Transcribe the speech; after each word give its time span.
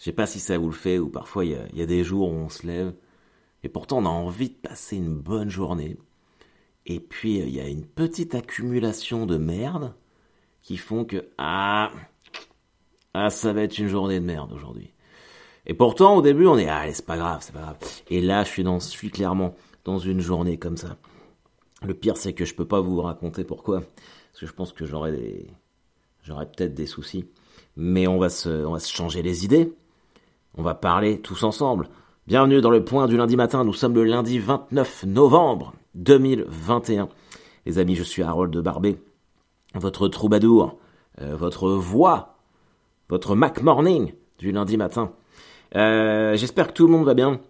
Je 0.00 0.06
sais 0.06 0.12
pas 0.12 0.26
si 0.26 0.40
ça 0.40 0.56
vous 0.56 0.68
le 0.68 0.72
fait 0.72 0.98
ou 0.98 1.10
parfois 1.10 1.44
il 1.44 1.60
y, 1.74 1.82
a, 1.82 1.86
des 1.86 2.04
jours 2.04 2.30
où 2.30 2.34
on 2.34 2.48
se 2.48 2.66
lève 2.66 2.94
et 3.62 3.68
pourtant 3.68 3.98
on 3.98 4.06
a 4.06 4.08
envie 4.08 4.48
de 4.48 4.54
passer 4.54 4.96
une 4.96 5.14
bonne 5.14 5.50
journée. 5.50 5.98
Et 6.86 7.00
puis 7.00 7.36
il 7.36 7.50
y 7.50 7.60
a 7.60 7.68
une 7.68 7.84
petite 7.84 8.34
accumulation 8.34 9.26
de 9.26 9.36
merde 9.36 9.94
qui 10.62 10.78
font 10.78 11.04
que 11.04 11.28
ah 11.36 11.92
ah 13.12 13.28
ça 13.28 13.52
va 13.52 13.60
être 13.60 13.76
une 13.76 13.88
journée 13.88 14.18
de 14.20 14.24
merde 14.24 14.54
aujourd'hui. 14.54 14.94
Et 15.66 15.74
pourtant 15.74 16.16
au 16.16 16.22
début 16.22 16.46
on 16.46 16.56
est 16.56 16.70
ah, 16.70 16.90
c'est 16.90 17.04
pas 17.04 17.18
grave 17.18 17.40
c'est 17.42 17.52
pas 17.52 17.60
grave. 17.60 17.76
Et 18.08 18.22
là 18.22 18.42
je 18.42 18.48
suis 18.48 18.64
dans 18.64 18.78
je 18.78 18.88
suis 18.88 19.10
clairement 19.10 19.54
dans 19.84 19.98
une 19.98 20.20
journée 20.20 20.58
comme 20.58 20.78
ça. 20.78 20.96
Le 21.82 21.92
pire 21.92 22.16
c'est 22.16 22.32
que 22.32 22.46
je 22.46 22.54
peux 22.54 22.66
pas 22.66 22.80
vous 22.80 23.02
raconter 23.02 23.44
pourquoi 23.44 23.80
parce 23.82 24.40
que 24.40 24.46
je 24.46 24.52
pense 24.54 24.72
que 24.72 24.86
j'aurais 24.86 25.12
des 25.12 25.46
j'aurais 26.22 26.46
peut-être 26.46 26.72
des 26.72 26.86
soucis. 26.86 27.28
Mais 27.76 28.06
on 28.06 28.16
va 28.16 28.30
se 28.30 28.64
on 28.64 28.72
va 28.72 28.80
se 28.80 28.90
changer 28.90 29.20
les 29.20 29.44
idées. 29.44 29.74
On 30.56 30.62
va 30.62 30.74
parler 30.74 31.20
tous 31.20 31.44
ensemble. 31.44 31.88
Bienvenue 32.26 32.60
dans 32.60 32.70
le 32.70 32.84
point 32.84 33.06
du 33.06 33.16
lundi 33.16 33.36
matin. 33.36 33.64
Nous 33.64 33.72
sommes 33.72 33.94
le 33.94 34.02
lundi 34.02 34.40
29 34.40 35.04
novembre 35.06 35.74
2021. 35.94 37.08
Les 37.66 37.78
amis, 37.78 37.94
je 37.94 38.02
suis 38.02 38.22
Harold 38.22 38.52
de 38.52 38.60
Barbet, 38.60 38.98
votre 39.74 40.08
troubadour, 40.08 40.76
euh, 41.20 41.36
votre 41.36 41.70
voix, 41.70 42.36
votre 43.08 43.36
Mac 43.36 43.62
Morning 43.62 44.12
du 44.38 44.50
lundi 44.50 44.76
matin. 44.76 45.12
Euh, 45.76 46.36
j'espère 46.36 46.66
que 46.66 46.72
tout 46.72 46.86
le 46.86 46.92
monde 46.92 47.06
va 47.06 47.14
bien. 47.14 47.40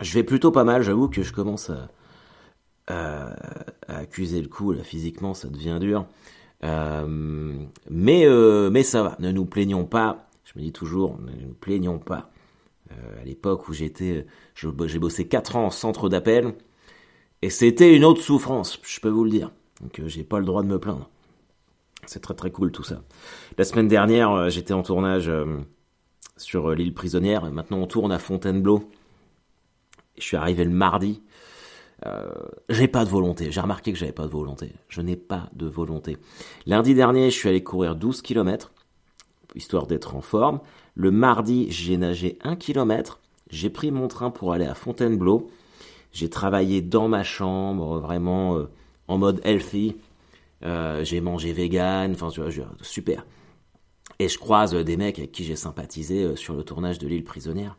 Je 0.00 0.12
vais 0.14 0.24
plutôt 0.24 0.50
pas 0.50 0.64
mal, 0.64 0.82
j'avoue 0.82 1.08
que 1.08 1.22
je 1.22 1.32
commence 1.32 1.70
à, 1.70 3.36
accuser 3.86 4.42
le 4.42 4.48
coup, 4.48 4.72
là, 4.72 4.82
physiquement, 4.82 5.34
ça 5.34 5.48
devient 5.48 5.78
dur. 5.80 6.06
Euh, 6.64 7.54
mais, 7.90 8.26
mais 8.70 8.82
ça 8.82 9.02
va, 9.04 9.16
ne 9.20 9.30
nous 9.30 9.44
plaignons 9.44 9.84
pas 9.84 10.27
je 10.48 10.58
me 10.58 10.64
dis 10.64 10.72
toujours, 10.72 11.18
ne 11.20 11.32
nous 11.32 11.52
plaignons 11.52 11.98
pas. 11.98 12.30
Euh, 12.90 13.20
à 13.20 13.24
l'époque 13.24 13.68
où 13.68 13.74
j'étais, 13.74 14.26
j'ai 14.54 14.98
bossé 14.98 15.28
4 15.28 15.56
ans 15.56 15.66
en 15.66 15.70
centre 15.70 16.08
d'appel, 16.08 16.54
et 17.42 17.50
c'était 17.50 17.94
une 17.94 18.04
autre 18.04 18.22
souffrance, 18.22 18.80
je 18.82 18.98
peux 19.00 19.10
vous 19.10 19.24
le 19.24 19.30
dire. 19.30 19.50
Donc 19.82 20.00
euh, 20.00 20.08
j'ai 20.08 20.24
pas 20.24 20.38
le 20.38 20.46
droit 20.46 20.62
de 20.62 20.68
me 20.68 20.78
plaindre. 20.78 21.10
C'est 22.06 22.20
très 22.20 22.34
très 22.34 22.50
cool 22.50 22.72
tout 22.72 22.82
ça. 22.82 23.02
La 23.58 23.64
semaine 23.64 23.88
dernière, 23.88 24.32
euh, 24.32 24.48
j'étais 24.48 24.72
en 24.72 24.82
tournage 24.82 25.30
sur 26.38 26.74
l'île 26.74 26.94
prisonnière, 26.94 27.44
maintenant 27.50 27.78
on 27.78 27.86
tourne 27.86 28.10
à 28.12 28.18
Fontainebleau. 28.18 28.88
Je 30.16 30.24
suis 30.24 30.36
arrivé 30.36 30.64
le 30.64 30.70
mardi. 30.70 31.22
j'ai 32.70 32.88
pas 32.88 33.04
de 33.04 33.10
volonté. 33.10 33.52
J'ai 33.52 33.60
remarqué 33.60 33.92
que 33.92 33.98
j'avais 33.98 34.12
pas 34.12 34.24
de 34.24 34.30
volonté. 34.30 34.72
Je 34.88 35.02
n'ai 35.02 35.16
pas 35.16 35.50
de 35.52 35.66
volonté. 35.66 36.16
Lundi 36.66 36.94
dernier, 36.94 37.30
je 37.30 37.36
suis 37.36 37.48
allé 37.48 37.62
courir 37.62 37.94
12 37.94 38.22
km 38.22 38.72
histoire 39.58 39.86
d'être 39.86 40.16
en 40.16 40.22
forme. 40.22 40.60
Le 40.94 41.10
mardi, 41.10 41.66
j'ai 41.70 41.98
nagé 41.98 42.38
un 42.42 42.56
kilomètre. 42.56 43.20
J'ai 43.50 43.68
pris 43.68 43.90
mon 43.90 44.08
train 44.08 44.30
pour 44.30 44.52
aller 44.52 44.64
à 44.64 44.74
Fontainebleau. 44.74 45.50
J'ai 46.12 46.30
travaillé 46.30 46.80
dans 46.80 47.08
ma 47.08 47.24
chambre, 47.24 47.98
vraiment 47.98 48.56
euh, 48.56 48.70
en 49.08 49.18
mode 49.18 49.40
healthy. 49.44 49.96
Euh, 50.64 51.04
j'ai 51.04 51.20
mangé 51.20 51.52
vegan, 51.52 52.12
enfin 52.12 52.30
super. 52.80 53.26
Et 54.18 54.28
je 54.28 54.38
croise 54.38 54.74
des 54.74 54.96
mecs 54.96 55.18
avec 55.18 55.32
qui 55.32 55.44
j'ai 55.44 55.56
sympathisé 55.56 56.24
euh, 56.24 56.36
sur 56.36 56.54
le 56.54 56.62
tournage 56.62 56.98
de 56.98 57.06
l'île 57.06 57.24
prisonnière. 57.24 57.76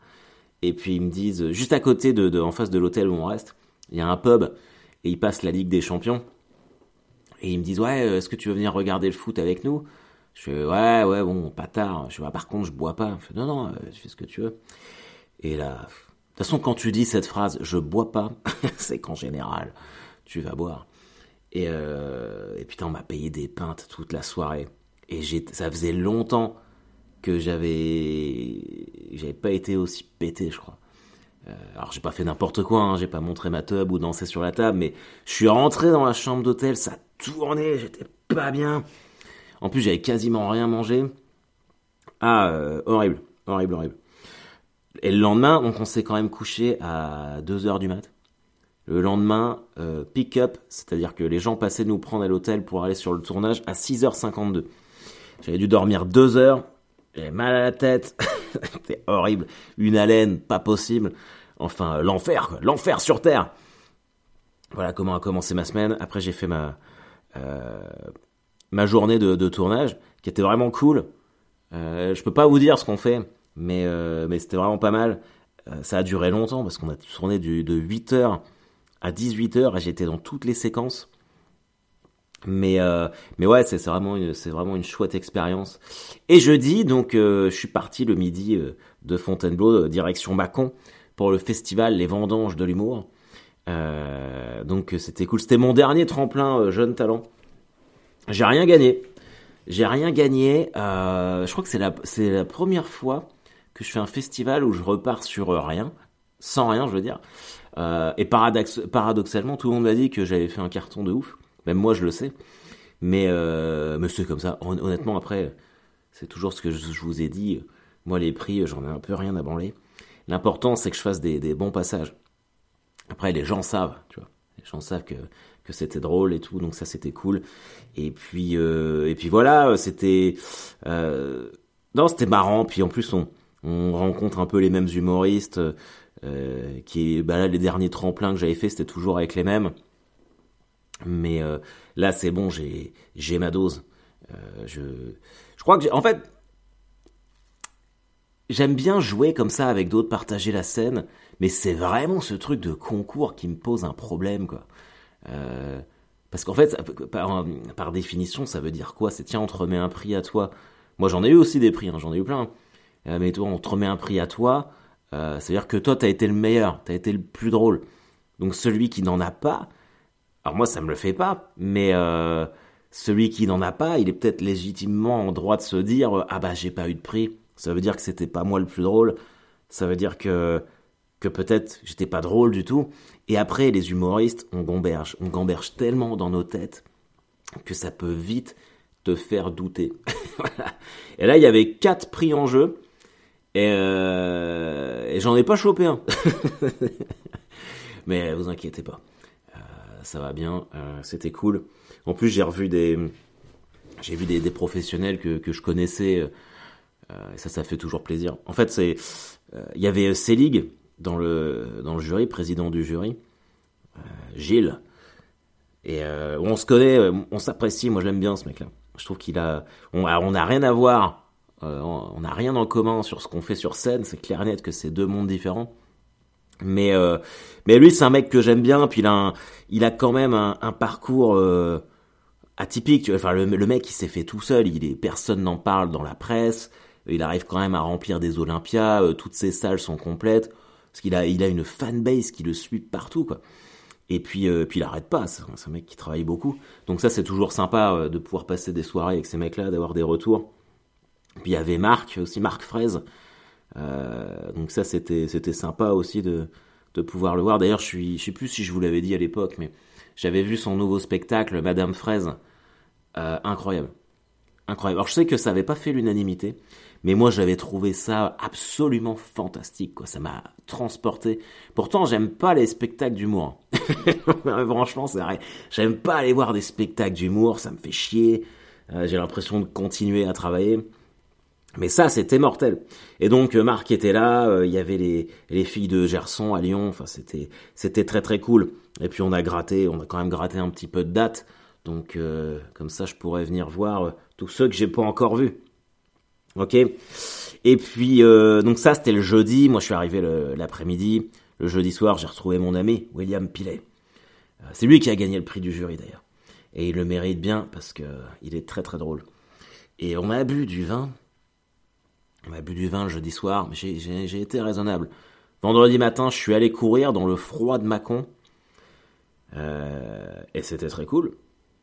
Et 0.61 0.73
puis 0.73 0.95
ils 0.95 1.01
me 1.01 1.09
disent, 1.09 1.51
juste 1.51 1.73
à 1.73 1.79
côté 1.79 2.13
de, 2.13 2.39
en 2.39 2.51
face 2.51 2.69
de 2.69 2.77
l'hôtel 2.77 3.07
où 3.07 3.13
on 3.13 3.25
reste, 3.25 3.55
il 3.91 3.97
y 3.97 4.01
a 4.01 4.07
un 4.07 4.17
pub 4.17 4.51
et 5.03 5.09
ils 5.09 5.19
passent 5.19 5.43
la 5.43 5.51
Ligue 5.51 5.69
des 5.69 5.81
Champions. 5.81 6.21
Et 7.41 7.53
ils 7.53 7.57
me 7.57 7.63
disent, 7.63 7.79
ouais, 7.79 8.17
est-ce 8.17 8.27
que 8.27 8.35
tu 8.35 8.49
veux 8.49 8.55
venir 8.55 8.73
regarder 8.73 9.07
le 9.07 9.13
foot 9.13 9.39
avec 9.39 9.63
nous? 9.63 9.85
Je 10.39 10.45
fais, 10.45 10.63
ouais, 10.63 11.03
ouais, 11.03 11.21
bon, 11.21 11.49
pas 11.49 11.67
tard. 11.67 12.09
Je 12.09 12.15
fais, 12.15 12.23
ah, 12.25 12.31
par 12.31 12.47
contre, 12.47 12.67
je 12.67 12.71
bois 12.71 12.95
pas. 12.95 13.17
Je 13.19 13.25
fais, 13.25 13.33
non, 13.33 13.45
non, 13.45 13.67
euh, 13.67 13.89
tu 13.91 13.99
fais 13.99 14.07
ce 14.07 14.15
que 14.15 14.23
tu 14.23 14.39
veux. 14.39 14.57
Et 15.41 15.57
là, 15.57 15.73
de 15.73 15.81
toute 15.81 16.37
façon, 16.37 16.59
quand 16.59 16.75
tu 16.75 16.93
dis 16.93 17.03
cette 17.03 17.25
phrase, 17.25 17.57
je 17.59 17.77
bois 17.77 18.13
pas, 18.13 18.31
c'est 18.77 18.99
qu'en 18.99 19.15
général, 19.15 19.73
tu 20.23 20.39
vas 20.39 20.55
boire. 20.55 20.87
Et, 21.51 21.65
euh, 21.67 22.55
et 22.57 22.63
putain, 22.63 22.85
on 22.85 22.89
m'a 22.89 23.03
payé 23.03 23.29
des 23.29 23.49
pintes 23.49 23.87
toute 23.89 24.13
la 24.13 24.21
soirée. 24.21 24.69
Et 25.09 25.21
ça 25.51 25.69
faisait 25.69 25.91
longtemps 25.91 26.55
que 27.21 27.37
j'avais, 27.37 28.61
j'avais 29.11 29.33
pas 29.33 29.51
été 29.51 29.75
aussi 29.75 30.05
pété, 30.05 30.51
je 30.51 30.57
crois. 30.57 30.77
Euh, 31.49 31.53
alors 31.75 31.91
j'ai 31.91 31.99
pas 31.99 32.11
fait 32.11 32.23
n'importe 32.23 32.63
quoi, 32.63 32.81
hein, 32.81 32.95
j'ai 32.95 33.07
pas 33.07 33.19
montré 33.19 33.49
ma 33.49 33.61
tub 33.61 33.91
ou 33.91 33.99
dansé 33.99 34.25
sur 34.25 34.41
la 34.41 34.53
table, 34.53 34.77
mais 34.77 34.93
je 35.25 35.33
suis 35.33 35.47
rentré 35.49 35.91
dans 35.91 36.05
la 36.05 36.13
chambre 36.13 36.43
d'hôtel, 36.43 36.77
ça 36.77 36.97
tournait, 37.17 37.77
j'étais 37.77 38.05
pas 38.29 38.51
bien. 38.51 38.85
En 39.61 39.69
plus, 39.69 39.81
j'avais 39.81 40.01
quasiment 40.01 40.49
rien 40.49 40.67
mangé. 40.67 41.05
Ah, 42.21 42.49
euh, 42.49 42.81
horrible, 42.85 43.21
horrible, 43.47 43.73
horrible. 43.73 43.95
Et 45.01 45.11
le 45.11 45.17
lendemain, 45.19 45.61
donc 45.61 45.79
on 45.79 45.85
s'est 45.85 46.03
quand 46.03 46.15
même 46.15 46.29
couché 46.29 46.77
à 46.81 47.41
2h 47.41 47.79
du 47.79 47.87
mat. 47.87 48.11
Le 48.85 49.01
lendemain, 49.01 49.61
euh, 49.77 50.03
pick-up, 50.03 50.57
c'est-à-dire 50.67 51.13
que 51.13 51.23
les 51.23 51.39
gens 51.39 51.55
passaient 51.55 51.85
nous 51.85 51.99
prendre 51.99 52.23
à 52.23 52.27
l'hôtel 52.27 52.65
pour 52.65 52.83
aller 52.83 52.95
sur 52.95 53.13
le 53.13 53.21
tournage 53.21 53.61
à 53.67 53.73
6h52. 53.73 54.65
J'avais 55.41 55.57
dû 55.57 55.67
dormir 55.67 56.05
2 56.05 56.37
heures, 56.37 56.65
j'avais 57.13 57.31
mal 57.31 57.55
à 57.55 57.63
la 57.63 57.71
tête, 57.71 58.19
c'était 58.73 59.03
horrible, 59.07 59.45
une 59.77 59.95
haleine, 59.95 60.39
pas 60.39 60.59
possible. 60.59 61.13
Enfin, 61.59 62.01
l'enfer, 62.01 62.57
l'enfer 62.61 62.99
sur 62.99 63.21
Terre. 63.21 63.51
Voilà 64.71 64.93
comment 64.93 65.15
a 65.15 65.19
commencé 65.19 65.53
ma 65.53 65.65
semaine. 65.65 65.97
Après, 65.99 66.19
j'ai 66.19 66.31
fait 66.31 66.47
ma... 66.47 66.77
Euh, 67.37 67.79
ma 68.71 68.85
journée 68.85 69.19
de, 69.19 69.49
tournage, 69.49 69.97
qui 70.21 70.29
était 70.29 70.41
vraiment 70.41 70.71
cool. 70.71 71.05
Euh, 71.73 72.15
je 72.15 72.23
peux 72.23 72.33
pas 72.33 72.47
vous 72.47 72.59
dire 72.59 72.77
ce 72.77 72.85
qu'on 72.85 72.97
fait, 72.97 73.27
mais, 73.55 73.85
euh, 73.85 74.27
mais 74.27 74.39
c'était 74.39 74.57
vraiment 74.57 74.77
pas 74.77 74.91
mal. 74.91 75.21
Euh, 75.67 75.83
ça 75.83 75.99
a 75.99 76.03
duré 76.03 76.31
longtemps 76.31 76.63
parce 76.63 76.77
qu'on 76.77 76.89
a 76.89 76.95
tourné 76.95 77.39
de 77.39 77.79
8h 77.79 78.39
à 79.01 79.11
18h 79.11 79.77
et 79.77 79.79
j'étais 79.79 80.05
dans 80.05 80.17
toutes 80.17 80.45
les 80.45 80.53
séquences. 80.53 81.09
Mais, 82.47 82.79
euh, 82.79 83.09
mais 83.37 83.45
ouais, 83.45 83.63
c'est 83.63 83.83
vraiment, 83.85 84.15
une, 84.15 84.31
vraiment 84.31 84.77
une 84.77 84.83
chouette 84.83 85.13
expérience. 85.13 85.79
Et 86.29 86.39
jeudi, 86.39 86.85
donc, 86.85 87.09
je 87.13 87.49
suis 87.49 87.67
parti 87.67 88.05
le 88.05 88.15
midi 88.15 88.57
de 89.01 89.17
Fontainebleau, 89.17 89.89
direction 89.89 90.33
Mâcon, 90.33 90.71
pour 91.17 91.31
le 91.31 91.37
festival 91.37 91.95
Les 91.95 92.07
Vendanges 92.07 92.55
de 92.55 92.63
l'humour. 92.63 93.09
donc 93.67 94.95
c'était 94.97 95.25
cool. 95.25 95.41
C'était 95.41 95.57
mon 95.57 95.73
dernier 95.73 96.05
tremplin 96.05 96.71
jeune 96.71 96.95
talent. 96.95 97.23
J'ai 98.29 98.45
rien 98.45 98.65
gagné. 98.65 99.01
J'ai 99.67 99.85
rien 99.85 100.11
gagné. 100.11 100.69
Euh, 100.75 101.45
je 101.45 101.51
crois 101.51 101.63
que 101.63 101.69
c'est 101.69 102.29
la, 102.29 102.45
première 102.45 102.87
fois 102.87 103.27
que 103.73 103.83
je 103.83 103.91
fais 103.91 103.99
un 103.99 104.07
festival 104.07 104.63
où 104.63 104.71
je 104.71 104.83
repars 104.83 105.23
sur 105.23 105.49
rien, 105.65 105.91
sans 106.39 106.69
rien, 106.69 106.87
je 106.87 106.91
veux 106.91 107.01
dire. 107.01 107.19
Euh, 107.77 108.13
et 108.17 108.25
paradox, 108.25 108.81
paradoxalement, 108.91 109.57
tout 109.57 109.69
le 109.69 109.75
monde 109.75 109.83
m'a 109.83 109.95
dit 109.95 110.09
que 110.09 110.25
j'avais 110.25 110.47
fait 110.47 110.61
un 110.61 110.69
carton 110.69 111.03
de 111.03 111.11
ouf. 111.11 111.37
Même 111.65 111.77
moi, 111.77 111.93
je 111.93 112.05
le 112.05 112.11
sais. 112.11 112.31
Mais, 113.01 113.25
euh, 113.27 113.97
mais 113.97 114.09
c'est 114.09 114.25
comme 114.25 114.39
ça. 114.39 114.57
Honnêtement, 114.61 115.17
après, 115.17 115.55
c'est 116.11 116.27
toujours 116.27 116.53
ce 116.53 116.61
que 116.61 116.71
je, 116.71 117.01
vous 117.01 117.21
ai 117.21 117.29
dit. 117.29 117.63
Moi, 118.05 118.19
les 118.19 118.31
prix, 118.31 118.65
j'en 118.67 118.83
ai 118.83 118.87
un 118.87 118.99
peu 118.99 119.15
rien 119.15 119.35
à 119.35 119.41
branler. 119.41 119.73
L'important, 120.27 120.75
c'est 120.75 120.91
que 120.91 120.97
je 120.97 121.01
fasse 121.01 121.21
des, 121.21 121.39
des 121.39 121.55
bons 121.55 121.71
passages. 121.71 122.15
Après, 123.09 123.31
les 123.31 123.45
gens 123.45 123.63
savent, 123.63 123.95
tu 124.09 124.19
vois. 124.19 124.29
Les 124.57 124.65
gens 124.65 124.81
savent 124.81 125.03
que 125.03 125.15
que 125.69 125.75
c'était 125.75 125.99
drôle 125.99 126.33
et 126.33 126.39
tout, 126.39 126.59
donc 126.59 126.75
ça 126.75 126.85
c'était 126.85 127.11
cool. 127.11 127.41
Et 127.95 128.11
puis 128.11 128.57
euh, 128.57 129.09
et 129.09 129.15
puis 129.15 129.29
voilà, 129.29 129.77
c'était 129.77 130.35
euh, 130.87 131.49
non 131.95 132.07
c'était 132.07 132.25
marrant. 132.25 132.65
Puis 132.65 132.81
en 132.83 132.89
plus 132.89 133.13
on 133.13 133.29
on 133.63 133.93
rencontre 133.93 134.39
un 134.39 134.45
peu 134.45 134.59
les 134.59 134.69
mêmes 134.69 134.89
humoristes. 134.93 135.61
Euh, 136.25 136.81
qui 136.81 137.23
bah 137.23 137.37
là 137.37 137.47
les 137.47 137.59
derniers 137.59 137.89
tremplins 137.89 138.33
que 138.33 138.39
j'avais 138.39 138.53
fait 138.55 138.67
c'était 138.67 138.83
toujours 138.83 139.17
avec 139.17 139.35
les 139.35 139.45
mêmes. 139.45 139.71
Mais 141.05 141.41
euh, 141.41 141.59
là 141.95 142.11
c'est 142.11 142.31
bon, 142.31 142.49
j'ai 142.49 142.93
j'ai 143.15 143.39
ma 143.39 143.51
dose. 143.51 143.83
Euh, 144.31 144.63
je 144.65 144.81
je 145.55 145.63
crois 145.63 145.77
que 145.77 145.89
en 145.91 146.01
fait 146.01 146.17
j'aime 148.49 148.75
bien 148.75 148.99
jouer 148.99 149.33
comme 149.33 149.49
ça 149.49 149.69
avec 149.69 149.89
d'autres, 149.89 150.09
partager 150.09 150.51
la 150.51 150.63
scène, 150.63 151.05
mais 151.39 151.49
c'est 151.49 151.73
vraiment 151.73 152.21
ce 152.21 152.33
truc 152.33 152.59
de 152.59 152.73
concours 152.73 153.35
qui 153.35 153.47
me 153.47 153.55
pose 153.55 153.85
un 153.85 153.93
problème, 153.93 154.47
quoi. 154.47 154.67
Euh, 155.27 155.81
parce 156.31 156.43
qu'en 156.43 156.53
fait, 156.53 156.77
par, 157.75 157.91
définition, 157.91 158.45
ça 158.45 158.59
veut 158.59 158.71
dire 158.71 158.93
quoi? 158.93 159.11
C'est 159.11 159.23
tiens, 159.23 159.41
on 159.41 159.47
te 159.47 159.57
remet 159.57 159.77
un 159.77 159.89
prix 159.89 160.15
à 160.15 160.21
toi. 160.21 160.51
Moi, 160.97 161.09
j'en 161.09 161.23
ai 161.23 161.29
eu 161.29 161.35
aussi 161.35 161.59
des 161.59 161.71
prix, 161.71 161.89
hein, 161.89 161.97
j'en 161.97 162.13
ai 162.13 162.17
eu 162.17 162.23
plein. 162.23 162.49
Euh, 163.07 163.17
mais 163.19 163.31
toi, 163.31 163.47
on 163.47 163.57
te 163.57 163.69
remet 163.69 163.87
un 163.87 163.97
prix 163.97 164.19
à 164.19 164.27
toi. 164.27 164.71
Euh, 165.13 165.39
ça 165.39 165.53
veut 165.53 165.59
dire 165.59 165.67
que 165.67 165.77
toi, 165.77 165.95
t'as 165.95 166.07
été 166.07 166.27
le 166.27 166.33
meilleur, 166.33 166.81
t'as 166.83 166.93
été 166.93 167.11
le 167.11 167.21
plus 167.21 167.49
drôle. 167.49 167.81
Donc 168.39 168.55
celui 168.55 168.89
qui 168.89 169.01
n'en 169.01 169.19
a 169.19 169.31
pas, 169.31 169.69
alors 170.43 170.55
moi, 170.55 170.65
ça 170.65 170.81
me 170.81 170.89
le 170.89 170.95
fait 170.95 171.13
pas, 171.13 171.51
mais 171.57 171.93
euh, 171.93 172.45
celui 172.91 173.29
qui 173.29 173.47
n'en 173.47 173.61
a 173.61 173.71
pas, 173.71 173.97
il 173.99 174.09
est 174.09 174.13
peut-être 174.13 174.41
légitimement 174.41 175.27
en 175.27 175.31
droit 175.31 175.57
de 175.57 175.61
se 175.61 175.77
dire 175.77 176.25
ah 176.29 176.39
bah 176.39 176.53
j'ai 176.53 176.71
pas 176.71 176.89
eu 176.89 176.95
de 176.95 177.01
prix. 177.01 177.37
Ça 177.55 177.73
veut 177.73 177.81
dire 177.81 177.95
que 177.95 178.01
c'était 178.01 178.27
pas 178.27 178.43
moi 178.43 178.59
le 178.59 178.65
plus 178.65 178.83
drôle. 178.83 179.15
Ça 179.69 179.87
veut 179.87 179.95
dire 179.95 180.17
que 180.17 180.63
que 181.19 181.27
peut-être 181.27 181.79
j'étais 181.83 182.05
pas 182.05 182.21
drôle 182.21 182.51
du 182.51 182.63
tout. 182.63 182.89
Et 183.27 183.37
après, 183.37 183.71
les 183.71 183.91
humoristes, 183.91 184.47
on 184.51 184.61
gamberge, 184.61 185.15
on 185.19 185.27
gamberge 185.27 185.75
tellement 185.75 186.15
dans 186.17 186.29
nos 186.29 186.43
têtes 186.43 186.83
que 187.65 187.73
ça 187.73 187.91
peut 187.91 188.11
vite 188.11 188.55
te 189.03 189.15
faire 189.15 189.51
douter. 189.51 189.91
Et 191.19 191.25
là, 191.25 191.37
il 191.37 191.43
y 191.43 191.45
avait 191.45 191.73
quatre 191.73 192.09
prix 192.09 192.33
en 192.33 192.47
jeu. 192.47 192.81
Et, 193.55 193.67
euh, 193.67 195.19
j'en 195.19 195.35
ai 195.35 195.43
pas 195.43 195.55
chopé 195.55 195.85
un. 195.85 196.01
Mais 198.07 198.33
vous 198.33 198.49
inquiétez 198.49 198.83
pas. 198.83 199.01
Euh, 199.55 199.59
ça 200.03 200.19
va 200.19 200.33
bien. 200.33 200.67
Euh, 200.75 200.99
C'était 201.03 201.31
cool. 201.31 201.63
En 202.05 202.13
plus, 202.13 202.29
j'ai 202.29 202.43
revu 202.43 202.69
des. 202.69 202.97
J'ai 204.01 204.15
vu 204.15 204.25
des, 204.25 204.39
professionnels 204.51 205.19
que, 205.19 205.37
que 205.37 205.51
je 205.51 205.61
connaissais. 205.61 206.29
Et 207.09 207.37
ça, 207.37 207.49
ça 207.49 207.63
fait 207.63 207.75
toujours 207.75 208.01
plaisir. 208.01 208.37
En 208.45 208.53
fait, 208.53 208.71
c'est. 208.71 208.95
Il 209.75 209.81
y 209.81 209.87
avait 209.87 210.13
Selig 210.13 210.69
dans 210.99 211.17
le, 211.17 211.81
dans 211.83 211.95
le 211.95 212.01
jury, 212.01 212.27
président 212.27 212.69
du 212.69 212.83
jury. 212.83 213.17
Gilles. 214.35 214.79
Et 215.83 216.01
on 216.03 216.55
se 216.55 216.65
connaît, 216.65 216.99
on 217.31 217.39
s'apprécie. 217.39 217.89
Moi, 217.89 218.01
j'aime 218.01 218.19
bien 218.19 218.35
ce 218.35 218.47
mec-là. 218.47 218.67
Je 218.97 219.03
trouve 219.03 219.17
qu'il 219.17 219.37
a. 219.37 219.65
On 219.91 220.31
n'a 220.31 220.45
rien 220.45 220.63
à 220.63 220.71
voir 220.71 221.29
euh, 221.63 221.81
on 221.81 222.21
n'a 222.21 222.33
rien 222.33 222.55
en 222.55 222.65
commun 222.65 223.03
sur 223.03 223.21
ce 223.21 223.27
qu'on 223.27 223.41
fait 223.41 223.55
sur 223.55 223.75
scène, 223.75 224.03
c'est 224.05 224.21
clair 224.21 224.41
et 224.41 224.45
net 224.45 224.61
que 224.61 224.71
c'est 224.71 224.91
deux 224.91 225.05
mondes 225.05 225.27
différents. 225.27 225.75
Mais 226.61 226.93
euh, 226.93 227.17
mais 227.67 227.79
lui 227.79 227.91
c'est 227.91 228.03
un 228.03 228.09
mec 228.09 228.29
que 228.29 228.41
j'aime 228.41 228.61
bien, 228.61 228.87
puis 228.87 229.01
il 229.01 229.07
a 229.07 229.33
il 229.69 229.83
a 229.83 229.91
quand 229.91 230.11
même 230.11 230.33
un, 230.33 230.71
parcours 230.71 231.35
euh, 231.35 231.79
atypique. 232.57 233.03
Tu 233.05 233.11
vois. 233.11 233.19
Enfin 233.19 233.33
le, 233.33 233.65
mec 233.65 233.89
il 233.89 233.93
s'est 233.93 234.07
fait 234.07 234.23
tout 234.23 234.41
seul, 234.41 234.67
il 234.67 234.85
est 234.85 234.95
personne 234.95 235.43
n'en 235.43 235.57
parle 235.57 235.91
dans 235.91 236.03
la 236.03 236.15
presse. 236.15 236.71
Il 237.07 237.23
arrive 237.23 237.45
quand 237.45 237.59
même 237.59 237.75
à 237.75 237.79
remplir 237.81 238.19
des 238.19 238.39
Olympias, 238.39 239.01
toutes 239.17 239.33
ses 239.33 239.51
salles 239.51 239.79
sont 239.79 239.97
complètes 239.97 240.53
parce 240.99 241.03
qu'il 241.03 241.15
a 241.15 241.25
il 241.25 241.41
a 241.43 241.47
une 241.47 241.63
fanbase 241.63 242.31
qui 242.31 242.43
le 242.43 242.53
suit 242.53 242.81
partout 242.81 243.23
quoi. 243.23 243.39
Et 244.09 244.19
puis 244.19 244.49
puis 244.65 244.81
il 244.81 244.83
arrête 244.83 245.07
pas, 245.07 245.27
c'est 245.27 245.43
un 245.43 245.71
mec 245.71 245.85
qui 245.85 245.95
travaille 245.95 246.25
beaucoup. 246.25 246.59
Donc 246.87 246.99
ça 246.99 247.09
c'est 247.09 247.23
toujours 247.23 247.53
sympa 247.53 248.09
de 248.09 248.17
pouvoir 248.17 248.45
passer 248.45 248.73
des 248.73 248.83
soirées 248.83 249.13
avec 249.13 249.25
ces 249.25 249.37
mecs 249.37 249.55
là, 249.55 249.71
d'avoir 249.71 249.93
des 249.93 250.03
retours. 250.03 250.51
Puis 251.35 251.51
il 251.51 251.53
y 251.53 251.55
avait 251.55 251.77
Marc 251.77 252.19
aussi, 252.21 252.41
Marc 252.41 252.63
Fraise. 252.63 253.01
Euh, 253.77 254.51
donc 254.53 254.71
ça 254.71 254.83
c'était 254.83 255.27
c'était 255.29 255.53
sympa 255.53 255.91
aussi 255.91 256.21
de 256.21 256.49
de 256.95 257.01
pouvoir 257.01 257.37
le 257.37 257.43
voir. 257.43 257.59
D'ailleurs 257.59 257.79
je 257.79 257.85
suis 257.85 258.17
je 258.17 258.25
sais 258.25 258.31
plus 258.33 258.49
si 258.49 258.65
je 258.65 258.73
vous 258.73 258.81
l'avais 258.81 258.99
dit 259.01 259.15
à 259.15 259.17
l'époque, 259.17 259.55
mais 259.57 259.71
j'avais 260.17 260.41
vu 260.41 260.57
son 260.57 260.75
nouveau 260.75 260.99
spectacle 260.99 261.61
Madame 261.61 261.93
Fraise, 261.93 262.33
euh, 263.17 263.39
incroyable, 263.45 263.91
incroyable. 264.69 264.99
Alors 264.99 265.07
je 265.07 265.13
sais 265.13 265.25
que 265.25 265.37
ça 265.37 265.49
avait 265.49 265.63
pas 265.63 265.75
fait 265.75 265.91
l'unanimité, 265.91 266.55
mais 267.03 267.15
moi 267.15 267.31
j'avais 267.31 267.55
trouvé 267.55 267.93
ça 267.93 268.37
absolument 268.39 269.15
fantastique. 269.15 269.95
Quoi, 269.95 270.05
ça 270.05 270.19
m'a 270.19 270.43
transporté. 270.67 271.39
Pourtant 271.75 272.05
j'aime 272.05 272.29
pas 272.29 272.53
les 272.53 272.67
spectacles 272.67 273.15
d'humour. 273.15 273.59
Franchement 274.43 275.07
c'est 275.07 275.19
vrai. 275.19 275.39
J'aime 275.69 275.97
pas 275.97 276.15
aller 276.15 276.33
voir 276.33 276.53
des 276.53 276.61
spectacles 276.61 277.15
d'humour, 277.15 277.59
ça 277.59 277.71
me 277.71 277.77
fait 277.77 277.91
chier. 277.91 278.45
Euh, 278.93 279.07
j'ai 279.07 279.17
l'impression 279.17 279.59
de 279.59 279.65
continuer 279.65 280.25
à 280.25 280.33
travailler. 280.33 280.79
Mais 281.77 281.87
ça, 281.87 282.09
c'était 282.09 282.39
mortel. 282.39 282.81
Et 283.19 283.29
donc 283.29 283.55
euh, 283.55 283.63
Marc 283.63 283.91
était 283.91 284.11
là, 284.11 284.47
euh, 284.49 284.65
il 284.65 284.71
y 284.71 284.79
avait 284.79 284.97
les, 284.97 285.27
les 285.49 285.63
filles 285.63 285.87
de 285.87 286.07
Gerson 286.07 286.55
à 286.55 286.61
Lyon, 286.61 286.89
enfin 286.89 287.05
c'était 287.05 287.49
c'était 287.75 288.05
très 288.05 288.21
très 288.21 288.39
cool. 288.39 288.71
Et 289.01 289.07
puis 289.07 289.21
on 289.21 289.31
a 289.31 289.43
gratté, 289.43 289.87
on 289.87 289.99
a 290.01 290.05
quand 290.05 290.17
même 290.17 290.29
gratté 290.29 290.57
un 290.57 290.69
petit 290.69 290.87
peu 290.87 291.03
de 291.03 291.11
date. 291.11 291.45
Donc 291.85 292.17
comme 292.73 292.89
ça 292.89 293.05
je 293.05 293.15
pourrais 293.15 293.45
venir 293.45 293.69
voir 293.69 294.13
tous 294.39 294.47
ceux 294.47 294.69
que 294.69 294.73
j'ai 294.73 294.87
pas 294.87 295.01
encore 295.01 295.35
vus. 295.35 295.57
OK? 296.55 296.73
Et 296.73 297.77
puis 297.77 298.21
donc 298.21 298.79
ça 298.79 298.93
c'était 298.95 299.11
le 299.11 299.21
jeudi, 299.21 299.67
moi 299.67 299.81
je 299.81 299.85
suis 299.85 299.93
arrivé 299.93 300.21
l'après-midi, 300.55 301.29
le, 301.59 301.67
jeudi 301.67 301.91
soir, 301.91 302.17
j'ai 302.17 302.27
retrouvé 302.27 302.57
mon 302.57 302.73
ami 302.73 303.07
William 303.13 303.49
Pilet. 303.49 303.81
c'est 304.71 304.85
lui 304.85 305.01
qui 305.01 305.09
a 305.09 305.15
gagné 305.15 305.37
le 305.37 305.43
prix 305.43 305.59
du 305.59 305.73
jury 305.73 305.97
d'ailleurs. 305.97 306.23
Et 306.73 306.89
il 306.89 306.95
le 306.95 307.03
mérite 307.03 307.41
bien 307.41 307.67
parce 307.71 307.91
que 307.91 308.03
il 308.41 308.55
est 308.55 308.67
très 308.67 308.81
très 308.81 308.97
drôle. 308.97 309.23
Et 309.99 310.15
on 310.15 310.29
a 310.29 310.43
bu 310.45 310.65
du 310.65 310.85
vin 310.85 311.09
on 312.47 312.53
a 312.53 312.61
bu 312.61 312.73
du 312.73 312.87
vin 312.87 313.03
le 313.03 313.09
jeudi 313.09 313.31
soir, 313.31 313.67
mais 313.67 313.75
j'ai 313.75 314.41
été 314.41 314.61
raisonnable. 314.61 315.09
Vendredi 315.61 315.97
matin, 315.97 316.29
je 316.29 316.37
suis 316.37 316.53
allé 316.53 316.71
courir 316.71 317.11
dans 317.11 317.27
le 317.27 317.35
froid 317.35 317.77
de 317.77 317.85
Mâcon. 317.85 318.25
Euh, 319.55 320.41
et 320.53 320.61
c'était 320.61 320.87
très 320.87 321.05
cool. 321.05 321.33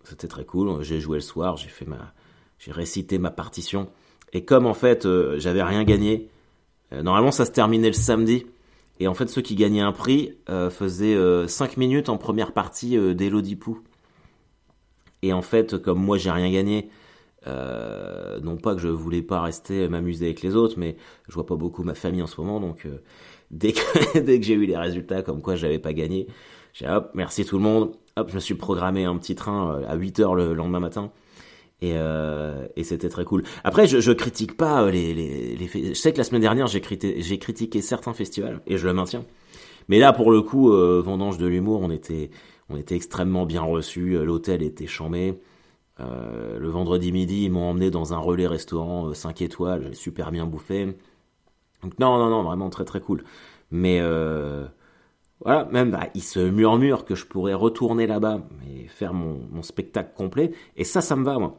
C'était 0.05 0.29
très 0.29 0.45
cool. 0.45 0.83
J'ai 0.83 1.01
joué 1.01 1.19
le 1.19 1.23
soir, 1.23 1.57
j'ai 1.57 1.69
fait 1.69 1.85
ma, 1.85 2.15
j'ai 2.59 2.73
récité 2.73 3.19
ma 3.19 3.31
partition. 3.31 3.89
Et 4.33 4.45
comme 4.45 4.67
en 4.67 4.75
fait, 4.75 5.07
euh, 5.07 5.39
j'avais 5.39 5.63
rien 5.63 5.85
gagné, 5.85 6.29
euh, 6.93 7.03
normalement 7.03 7.33
ça 7.33 7.45
se 7.45 7.53
terminait 7.53 7.89
le 7.89 7.95
samedi. 7.95 8.47
Et 8.99 9.09
en 9.09 9.15
fait, 9.15 9.29
ceux 9.29 9.43
qui 9.43 9.57
gagnaient 9.57 9.83
un 9.83 9.93
prix 9.93 10.39
faisaient 10.49 11.19
5 11.47 11.77
minutes 11.77 12.09
en 12.09 12.17
première 12.17 12.53
partie 12.53 12.97
d'Elodie 13.15 13.57
Pou. 13.57 13.83
Et 15.21 15.35
en 15.35 15.43
fait, 15.43 15.77
comme 15.77 16.03
moi 16.03 16.17
j'ai 16.17 16.31
rien 16.31 16.51
gagné, 16.51 16.89
euh, 17.47 18.41
non 18.41 18.57
pas 18.57 18.75
que 18.75 18.81
je 18.81 18.89
voulais 18.89 19.23
pas 19.23 19.41
rester 19.41 19.89
m'amuser 19.89 20.27
avec 20.27 20.43
les 20.43 20.57
autres, 20.57 20.77
mais 20.79 20.97
je 21.29 21.35
vois 21.35 21.47
pas 21.47 21.55
beaucoup 21.55 21.85
ma 21.85 21.95
famille 21.95 22.23
en 22.23 22.27
ce 22.27 22.41
moment, 22.41 22.61
donc 22.61 22.87
euh, 22.87 22.99
dès 23.51 23.73
que 23.73 24.45
j'ai 24.45 24.55
eu 24.55 24.67
les 24.67 24.77
résultats 24.77 25.23
comme 25.23 25.41
quoi 25.41 25.55
j'avais 25.55 25.79
pas 25.79 25.93
gagné, 25.93 26.27
j'ai 26.73 26.89
hop 26.89 27.11
merci 27.15 27.45
tout 27.45 27.57
le 27.57 27.63
monde, 27.63 27.93
hop 28.17 28.29
je 28.31 28.35
me 28.35 28.41
suis 28.41 28.55
programmé 28.55 29.05
un 29.05 29.17
petit 29.17 29.37
train 29.37 29.77
euh, 29.77 29.89
à 29.89 29.95
8 29.95 30.21
heures 30.21 30.35
le 30.35 30.55
lendemain 30.55 30.81
matin. 30.81 31.13
Et, 31.83 31.95
et 32.77 32.85
c'était 32.85 33.11
très 33.11 33.27
cool. 33.27 33.43
Après, 33.63 33.87
je, 33.87 34.01
je 34.01 34.13
critique 34.13 34.57
pas 34.57 34.91
les, 34.91 35.13
les, 35.13 35.57
les, 35.57 35.69
Je 35.69 35.93
sais 35.93 36.11
que 36.11 36.19
la 36.19 36.25
semaine 36.25 36.41
dernière, 36.41 36.67
j'ai 36.67 36.81
critiqué, 36.81 37.39
critiqué 37.39 37.83
certains 37.83 38.15
festivals, 38.15 38.63
et 38.67 38.79
je 38.79 38.87
le 38.87 38.95
maintiens. 38.95 39.25
Mais 39.89 39.99
là, 39.99 40.15
pour 40.15 40.31
le 40.31 40.41
coup, 40.41 40.71
Vendange 40.71 41.37
de 41.37 41.47
l'humour, 41.47 41.83
on 41.83 41.91
était, 41.91 42.31
on 42.71 42.77
était 42.77 42.97
extrêmement 42.97 43.45
bien 43.45 43.61
reçus. 43.61 44.17
L'hôtel 44.25 44.63
était 44.63 44.87
chambé. 44.87 45.39
Euh, 46.01 46.59
le 46.59 46.69
vendredi 46.69 47.11
midi, 47.13 47.45
ils 47.45 47.51
m'ont 47.51 47.71
emmené 47.71 47.91
dans 47.91 48.13
un 48.13 48.19
relais 48.19 48.47
restaurant 48.47 49.13
5 49.15 49.41
euh, 49.41 49.45
étoiles, 49.45 49.95
super 49.95 50.31
bien 50.31 50.47
bouffé. 50.47 50.97
Donc 51.83 51.99
non, 51.99 52.19
non, 52.19 52.29
non, 52.31 52.43
vraiment 52.43 52.71
très 52.71 52.85
très 52.85 53.01
cool. 53.01 53.25
Mais 53.71 53.99
euh, 54.01 54.67
voilà, 55.41 55.67
même 55.67 55.91
bah, 55.91 56.09
il 56.15 56.23
se 56.23 56.41
murmure 56.41 57.05
que 57.05 57.15
je 57.15 57.27
pourrais 57.27 57.55
retourner 57.55 58.07
là-bas 58.07 58.43
et 58.69 58.89
faire 58.89 59.15
mon, 59.15 59.41
mon, 59.51 59.63
spectacle 59.63 60.13
complet. 60.15 60.53
Et 60.77 60.85
ça, 60.85 61.01
ça 61.01 61.17
me 61.17 61.25
va, 61.25 61.39
moi. 61.39 61.59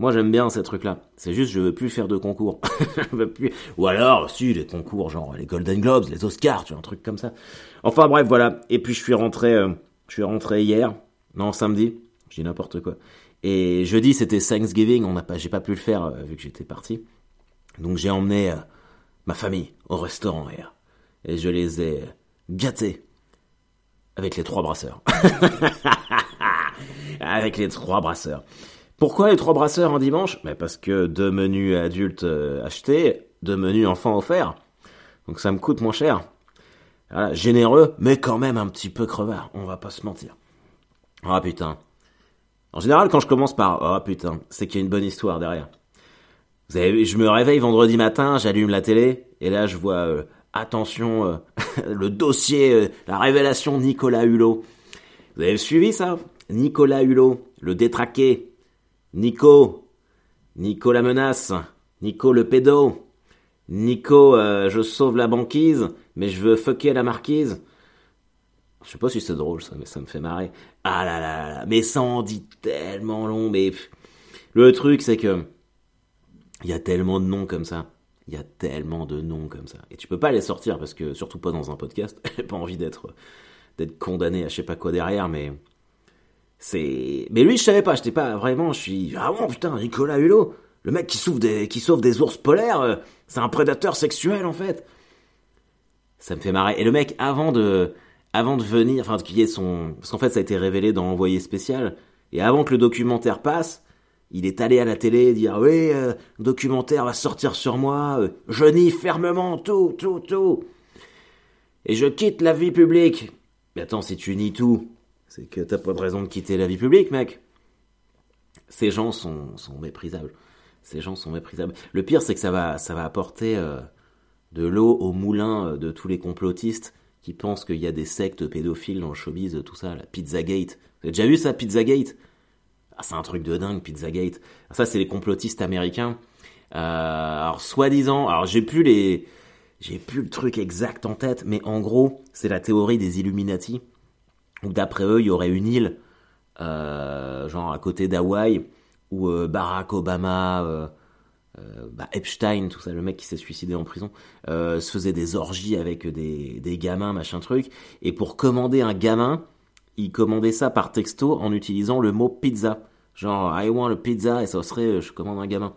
Moi, 0.00 0.12
j'aime 0.12 0.32
bien 0.32 0.48
ces 0.48 0.62
trucs-là. 0.62 1.02
C'est 1.16 1.34
juste, 1.34 1.52
je 1.52 1.60
veux 1.60 1.74
plus 1.74 1.90
faire 1.90 2.08
de 2.08 2.16
concours. 2.16 2.58
je 2.96 3.14
veux 3.14 3.30
plus... 3.30 3.52
Ou 3.76 3.86
alors, 3.86 4.30
si, 4.30 4.54
les 4.54 4.66
concours, 4.66 5.10
genre 5.10 5.34
les 5.36 5.44
Golden 5.44 5.78
Globes, 5.78 6.08
les 6.08 6.24
Oscars, 6.24 6.64
tu 6.64 6.72
vois, 6.72 6.78
un 6.78 6.82
truc 6.82 7.02
comme 7.02 7.18
ça. 7.18 7.34
Enfin 7.82 8.08
bref, 8.08 8.26
voilà. 8.26 8.62
Et 8.70 8.78
puis 8.78 8.94
je 8.94 9.02
suis 9.02 9.12
rentré, 9.12 9.54
je 10.08 10.14
suis 10.14 10.22
rentré 10.22 10.62
hier, 10.62 10.94
non 11.34 11.52
samedi, 11.52 11.98
je 12.30 12.36
dis 12.36 12.44
n'importe 12.44 12.80
quoi. 12.80 12.96
Et 13.42 13.84
jeudi, 13.84 14.14
c'était 14.14 14.38
Thanksgiving, 14.38 15.04
on 15.04 15.12
n'a 15.12 15.22
pas, 15.22 15.36
j'ai 15.36 15.50
pas 15.50 15.60
pu 15.60 15.72
le 15.72 15.76
faire 15.76 16.04
euh, 16.04 16.22
vu 16.22 16.34
que 16.34 16.40
j'étais 16.40 16.64
parti. 16.64 17.04
Donc 17.78 17.98
j'ai 17.98 18.08
emmené 18.08 18.52
euh, 18.52 18.56
ma 19.26 19.34
famille 19.34 19.74
au 19.90 19.98
restaurant 19.98 20.48
hier. 20.48 20.74
Et 21.26 21.36
je 21.36 21.50
les 21.50 21.82
ai 21.82 22.04
gâtés 22.48 23.04
avec 24.16 24.38
les 24.38 24.44
trois 24.44 24.62
brasseurs. 24.62 25.02
avec 27.20 27.58
les 27.58 27.68
trois 27.68 28.00
brasseurs. 28.00 28.44
Pourquoi 29.00 29.30
les 29.30 29.36
trois 29.36 29.54
brasseurs 29.54 29.94
un 29.94 29.98
dimanche? 29.98 30.38
Ben 30.44 30.54
Parce 30.54 30.76
que 30.76 31.06
deux 31.06 31.30
menus 31.30 31.74
adultes 31.74 32.22
euh, 32.22 32.62
achetés, 32.62 33.22
deux 33.42 33.56
menus 33.56 33.86
enfants 33.86 34.18
offerts. 34.18 34.54
Donc 35.26 35.40
ça 35.40 35.50
me 35.52 35.58
coûte 35.58 35.80
moins 35.80 35.90
cher. 35.90 36.20
Voilà, 37.10 37.32
généreux, 37.32 37.94
mais 37.98 38.18
quand 38.18 38.36
même 38.36 38.58
un 38.58 38.66
petit 38.66 38.90
peu 38.90 39.06
crevard, 39.06 39.48
on 39.54 39.64
va 39.64 39.78
pas 39.78 39.88
se 39.88 40.04
mentir. 40.04 40.36
Ah 41.22 41.40
putain, 41.40 41.78
en 42.74 42.80
général, 42.80 43.08
quand 43.08 43.20
je 43.20 43.26
commence 43.26 43.56
par 43.56 43.80
oh 43.80 44.04
putain, 44.04 44.40
c'est 44.50 44.66
qu'il 44.66 44.80
y 44.80 44.82
a 44.82 44.84
une 44.84 44.90
bonne 44.90 45.04
histoire 45.04 45.38
derrière. 45.38 45.70
Vous 46.68 46.76
avez, 46.76 47.06
je 47.06 47.16
me 47.16 47.28
réveille 47.28 47.58
vendredi 47.58 47.96
matin, 47.96 48.36
j'allume 48.36 48.68
la 48.68 48.82
télé 48.82 49.24
et 49.40 49.48
là 49.48 49.66
je 49.66 49.78
vois 49.78 49.94
euh, 49.94 50.24
attention 50.52 51.24
euh, 51.24 51.36
le 51.86 52.10
dossier, 52.10 52.90
la 53.06 53.18
révélation 53.18 53.78
Nicolas 53.78 54.24
Hulot. 54.24 54.62
Vous 55.36 55.42
avez 55.42 55.56
suivi 55.56 55.94
ça? 55.94 56.18
Nicolas 56.50 57.02
Hulot, 57.02 57.40
le 57.62 57.74
détraqué. 57.74 58.49
Nico, 59.14 59.88
Nico 60.56 60.92
la 60.92 61.02
menace, 61.02 61.52
Nico 62.02 62.32
le 62.32 62.48
pédo, 62.48 63.06
Nico 63.68 64.36
je 64.36 64.82
sauve 64.82 65.16
la 65.16 65.26
banquise, 65.26 65.88
mais 66.16 66.28
je 66.28 66.40
veux 66.40 66.56
fucker 66.56 66.92
la 66.92 67.02
marquise. 67.02 67.62
Je 68.84 68.90
sais 68.90 68.98
pas 68.98 69.10
si 69.10 69.20
c'est 69.20 69.34
drôle 69.34 69.62
ça, 69.62 69.74
mais 69.78 69.84
ça 69.84 70.00
me 70.00 70.06
fait 70.06 70.20
marrer. 70.20 70.50
Ah 70.84 71.04
là 71.04 71.20
là 71.20 71.50
là, 71.50 71.66
mais 71.66 71.82
ça 71.82 72.00
en 72.00 72.22
dit 72.22 72.42
tellement 72.62 73.26
long, 73.26 73.50
mais 73.50 73.72
le 74.54 74.72
truc 74.72 75.02
c'est 75.02 75.16
que 75.16 75.44
il 76.64 76.70
y 76.70 76.72
a 76.72 76.78
tellement 76.78 77.20
de 77.20 77.26
noms 77.26 77.46
comme 77.46 77.64
ça. 77.64 77.86
Il 78.28 78.34
y 78.34 78.36
a 78.36 78.44
tellement 78.44 79.06
de 79.06 79.20
noms 79.20 79.48
comme 79.48 79.66
ça. 79.66 79.78
Et 79.90 79.96
tu 79.96 80.06
peux 80.06 80.18
pas 80.18 80.30
les 80.30 80.40
sortir 80.40 80.78
parce 80.78 80.94
que, 80.94 81.14
surtout 81.14 81.38
pas 81.38 81.52
dans 81.52 81.70
un 81.70 81.76
podcast, 81.76 82.20
j'ai 82.36 82.42
pas 82.42 82.56
envie 82.56 82.76
d'être 82.76 83.14
d'être 83.78 83.98
condamné 83.98 84.44
à 84.44 84.48
je 84.48 84.56
sais 84.56 84.62
pas 84.62 84.76
quoi 84.76 84.92
derrière, 84.92 85.28
mais 85.28 85.52
c'est. 86.60 87.26
Mais 87.30 87.42
lui, 87.42 87.56
je 87.56 87.64
savais 87.64 87.82
pas, 87.82 87.96
j'étais 87.96 88.12
pas 88.12 88.36
vraiment, 88.36 88.72
je 88.72 88.80
suis. 88.80 89.14
Ah 89.16 89.32
bon, 89.32 89.48
putain, 89.48 89.76
Nicolas 89.78 90.18
Hulot, 90.18 90.54
le 90.84 90.92
mec 90.92 91.08
qui 91.08 91.16
sauve 91.16 91.40
des, 91.40 91.66
qui 91.66 91.80
sauve 91.80 92.00
des 92.00 92.20
ours 92.20 92.36
polaires, 92.36 92.80
euh, 92.82 92.96
c'est 93.26 93.40
un 93.40 93.48
prédateur 93.48 93.96
sexuel 93.96 94.46
en 94.46 94.52
fait. 94.52 94.86
Ça 96.18 96.36
me 96.36 96.40
fait 96.40 96.52
marrer. 96.52 96.74
Et 96.78 96.84
le 96.84 96.92
mec, 96.92 97.14
avant 97.18 97.50
de, 97.50 97.94
avant 98.34 98.56
de 98.58 98.62
venir, 98.62 99.02
enfin 99.02 99.16
qu'il 99.16 99.38
y 99.38 99.42
ait 99.42 99.46
son, 99.46 99.94
parce 99.98 100.10
qu'en 100.10 100.18
fait 100.18 100.30
ça 100.30 100.38
a 100.38 100.42
été 100.42 100.56
révélé 100.56 100.92
dans 100.92 101.06
Envoyé 101.06 101.40
spécial, 101.40 101.96
et 102.32 102.42
avant 102.42 102.62
que 102.62 102.72
le 102.72 102.78
documentaire 102.78 103.40
passe, 103.42 103.82
Il 104.32 104.46
est 104.46 104.60
allé 104.60 104.78
à 104.78 104.84
la 104.84 104.96
télé 104.96 105.32
dire 105.32 105.58
oui, 105.60 105.90
euh, 105.90 106.12
documentaire 106.38 107.04
va 107.04 107.14
sortir 107.14 107.54
sur 107.56 107.76
moi, 107.76 108.18
euh, 108.20 108.28
je 108.48 108.64
nie 108.64 108.90
fermement 108.90 109.58
tout, 109.58 109.94
tout, 109.98 110.20
tout. 110.20 110.64
Et 111.86 111.96
je 111.96 112.06
quitte 112.06 112.40
la 112.40 112.52
vie 112.52 112.70
publique. 112.70 113.32
Mais 113.74 113.82
attends, 113.82 114.02
si 114.02 114.16
tu 114.16 114.36
nies 114.36 114.52
tout, 114.52 114.88
c'est 115.30 115.46
que 115.46 115.60
t'as 115.60 115.78
pas 115.78 115.92
de 115.92 116.00
raison 116.00 116.22
de 116.22 116.26
quitter 116.26 116.56
la 116.56 116.66
vie 116.66 116.76
publique, 116.76 117.12
mec. 117.12 117.40
Ces 118.68 118.90
gens 118.90 119.12
sont, 119.12 119.54
méprisables. 119.80 120.32
Ces 120.82 121.00
gens 121.00 121.14
sont 121.14 121.30
méprisables. 121.30 121.72
Le 121.92 122.02
pire, 122.02 122.20
c'est 122.20 122.34
que 122.34 122.40
ça 122.40 122.50
va, 122.50 122.78
ça 122.78 122.94
va 122.94 123.04
apporter 123.04 123.56
euh, 123.56 123.80
de 124.50 124.66
l'eau 124.66 124.92
au 124.92 125.12
moulin 125.12 125.76
de 125.76 125.92
tous 125.92 126.08
les 126.08 126.18
complotistes 126.18 126.94
qui 127.22 127.32
pensent 127.32 127.64
qu'il 127.64 127.76
y 127.76 127.86
a 127.86 127.92
des 127.92 128.06
sectes 128.06 128.46
pédophiles 128.48 129.00
dans 129.00 129.10
le 129.10 129.14
showbiz, 129.14 129.62
tout 129.64 129.76
ça, 129.76 129.94
la 129.94 130.04
Pizzagate. 130.04 130.78
Vous 131.00 131.08
avez 131.08 131.12
déjà 131.12 131.26
vu 131.26 131.36
ça, 131.36 131.52
Pizzagate? 131.52 132.16
Ah, 132.96 133.04
C'est 133.04 133.14
un 133.14 133.22
truc 133.22 133.44
de 133.44 133.56
dingue, 133.56 133.82
Pizzagate. 133.82 134.40
ça, 134.72 134.84
c'est 134.84 134.98
les 134.98 135.06
complotistes 135.06 135.62
américains. 135.62 136.18
Euh, 136.74 136.78
alors, 137.42 137.60
soi-disant, 137.60 138.26
alors 138.26 138.46
j'ai 138.46 138.62
plus 138.62 138.82
les, 138.82 139.28
j'ai 139.78 139.98
plus 139.98 140.22
le 140.22 140.28
truc 140.28 140.58
exact 140.58 141.06
en 141.06 141.14
tête, 141.14 141.44
mais 141.46 141.60
en 141.64 141.80
gros, 141.80 142.20
c'est 142.32 142.48
la 142.48 142.58
théorie 142.58 142.98
des 142.98 143.20
Illuminati, 143.20 143.80
d'après 144.62 145.04
eux, 145.04 145.20
il 145.20 145.26
y 145.26 145.30
aurait 145.30 145.48
une 145.48 145.66
île, 145.66 145.96
euh, 146.60 147.48
genre 147.48 147.72
à 147.72 147.78
côté 147.78 148.08
d'Hawaï, 148.08 148.66
où 149.10 149.28
euh, 149.28 149.48
Barack 149.48 149.92
Obama, 149.92 150.62
euh, 150.62 150.86
euh, 151.58 151.88
bah, 151.92 152.08
Epstein, 152.12 152.68
tout 152.68 152.80
ça, 152.80 152.92
le 152.92 153.02
mec 153.02 153.16
qui 153.16 153.26
s'est 153.26 153.36
suicidé 153.36 153.74
en 153.74 153.84
prison, 153.84 154.10
euh, 154.48 154.80
se 154.80 154.92
faisait 154.92 155.12
des 155.12 155.36
orgies 155.36 155.76
avec 155.76 156.06
des, 156.06 156.60
des 156.60 156.78
gamins, 156.78 157.12
machin 157.12 157.40
truc. 157.40 157.70
Et 158.02 158.12
pour 158.12 158.36
commander 158.36 158.82
un 158.82 158.94
gamin, 158.94 159.42
il 159.96 160.12
commandait 160.12 160.52
ça 160.52 160.70
par 160.70 160.92
texto 160.92 161.40
en 161.40 161.52
utilisant 161.52 162.00
le 162.00 162.12
mot 162.12 162.28
pizza. 162.28 162.80
Genre, 163.14 163.60
I 163.60 163.68
want 163.68 163.90
a 163.90 163.96
pizza, 163.96 164.42
et 164.42 164.46
ça 164.46 164.62
serait, 164.62 165.00
je 165.00 165.12
commande 165.12 165.38
un 165.38 165.46
gamin. 165.46 165.74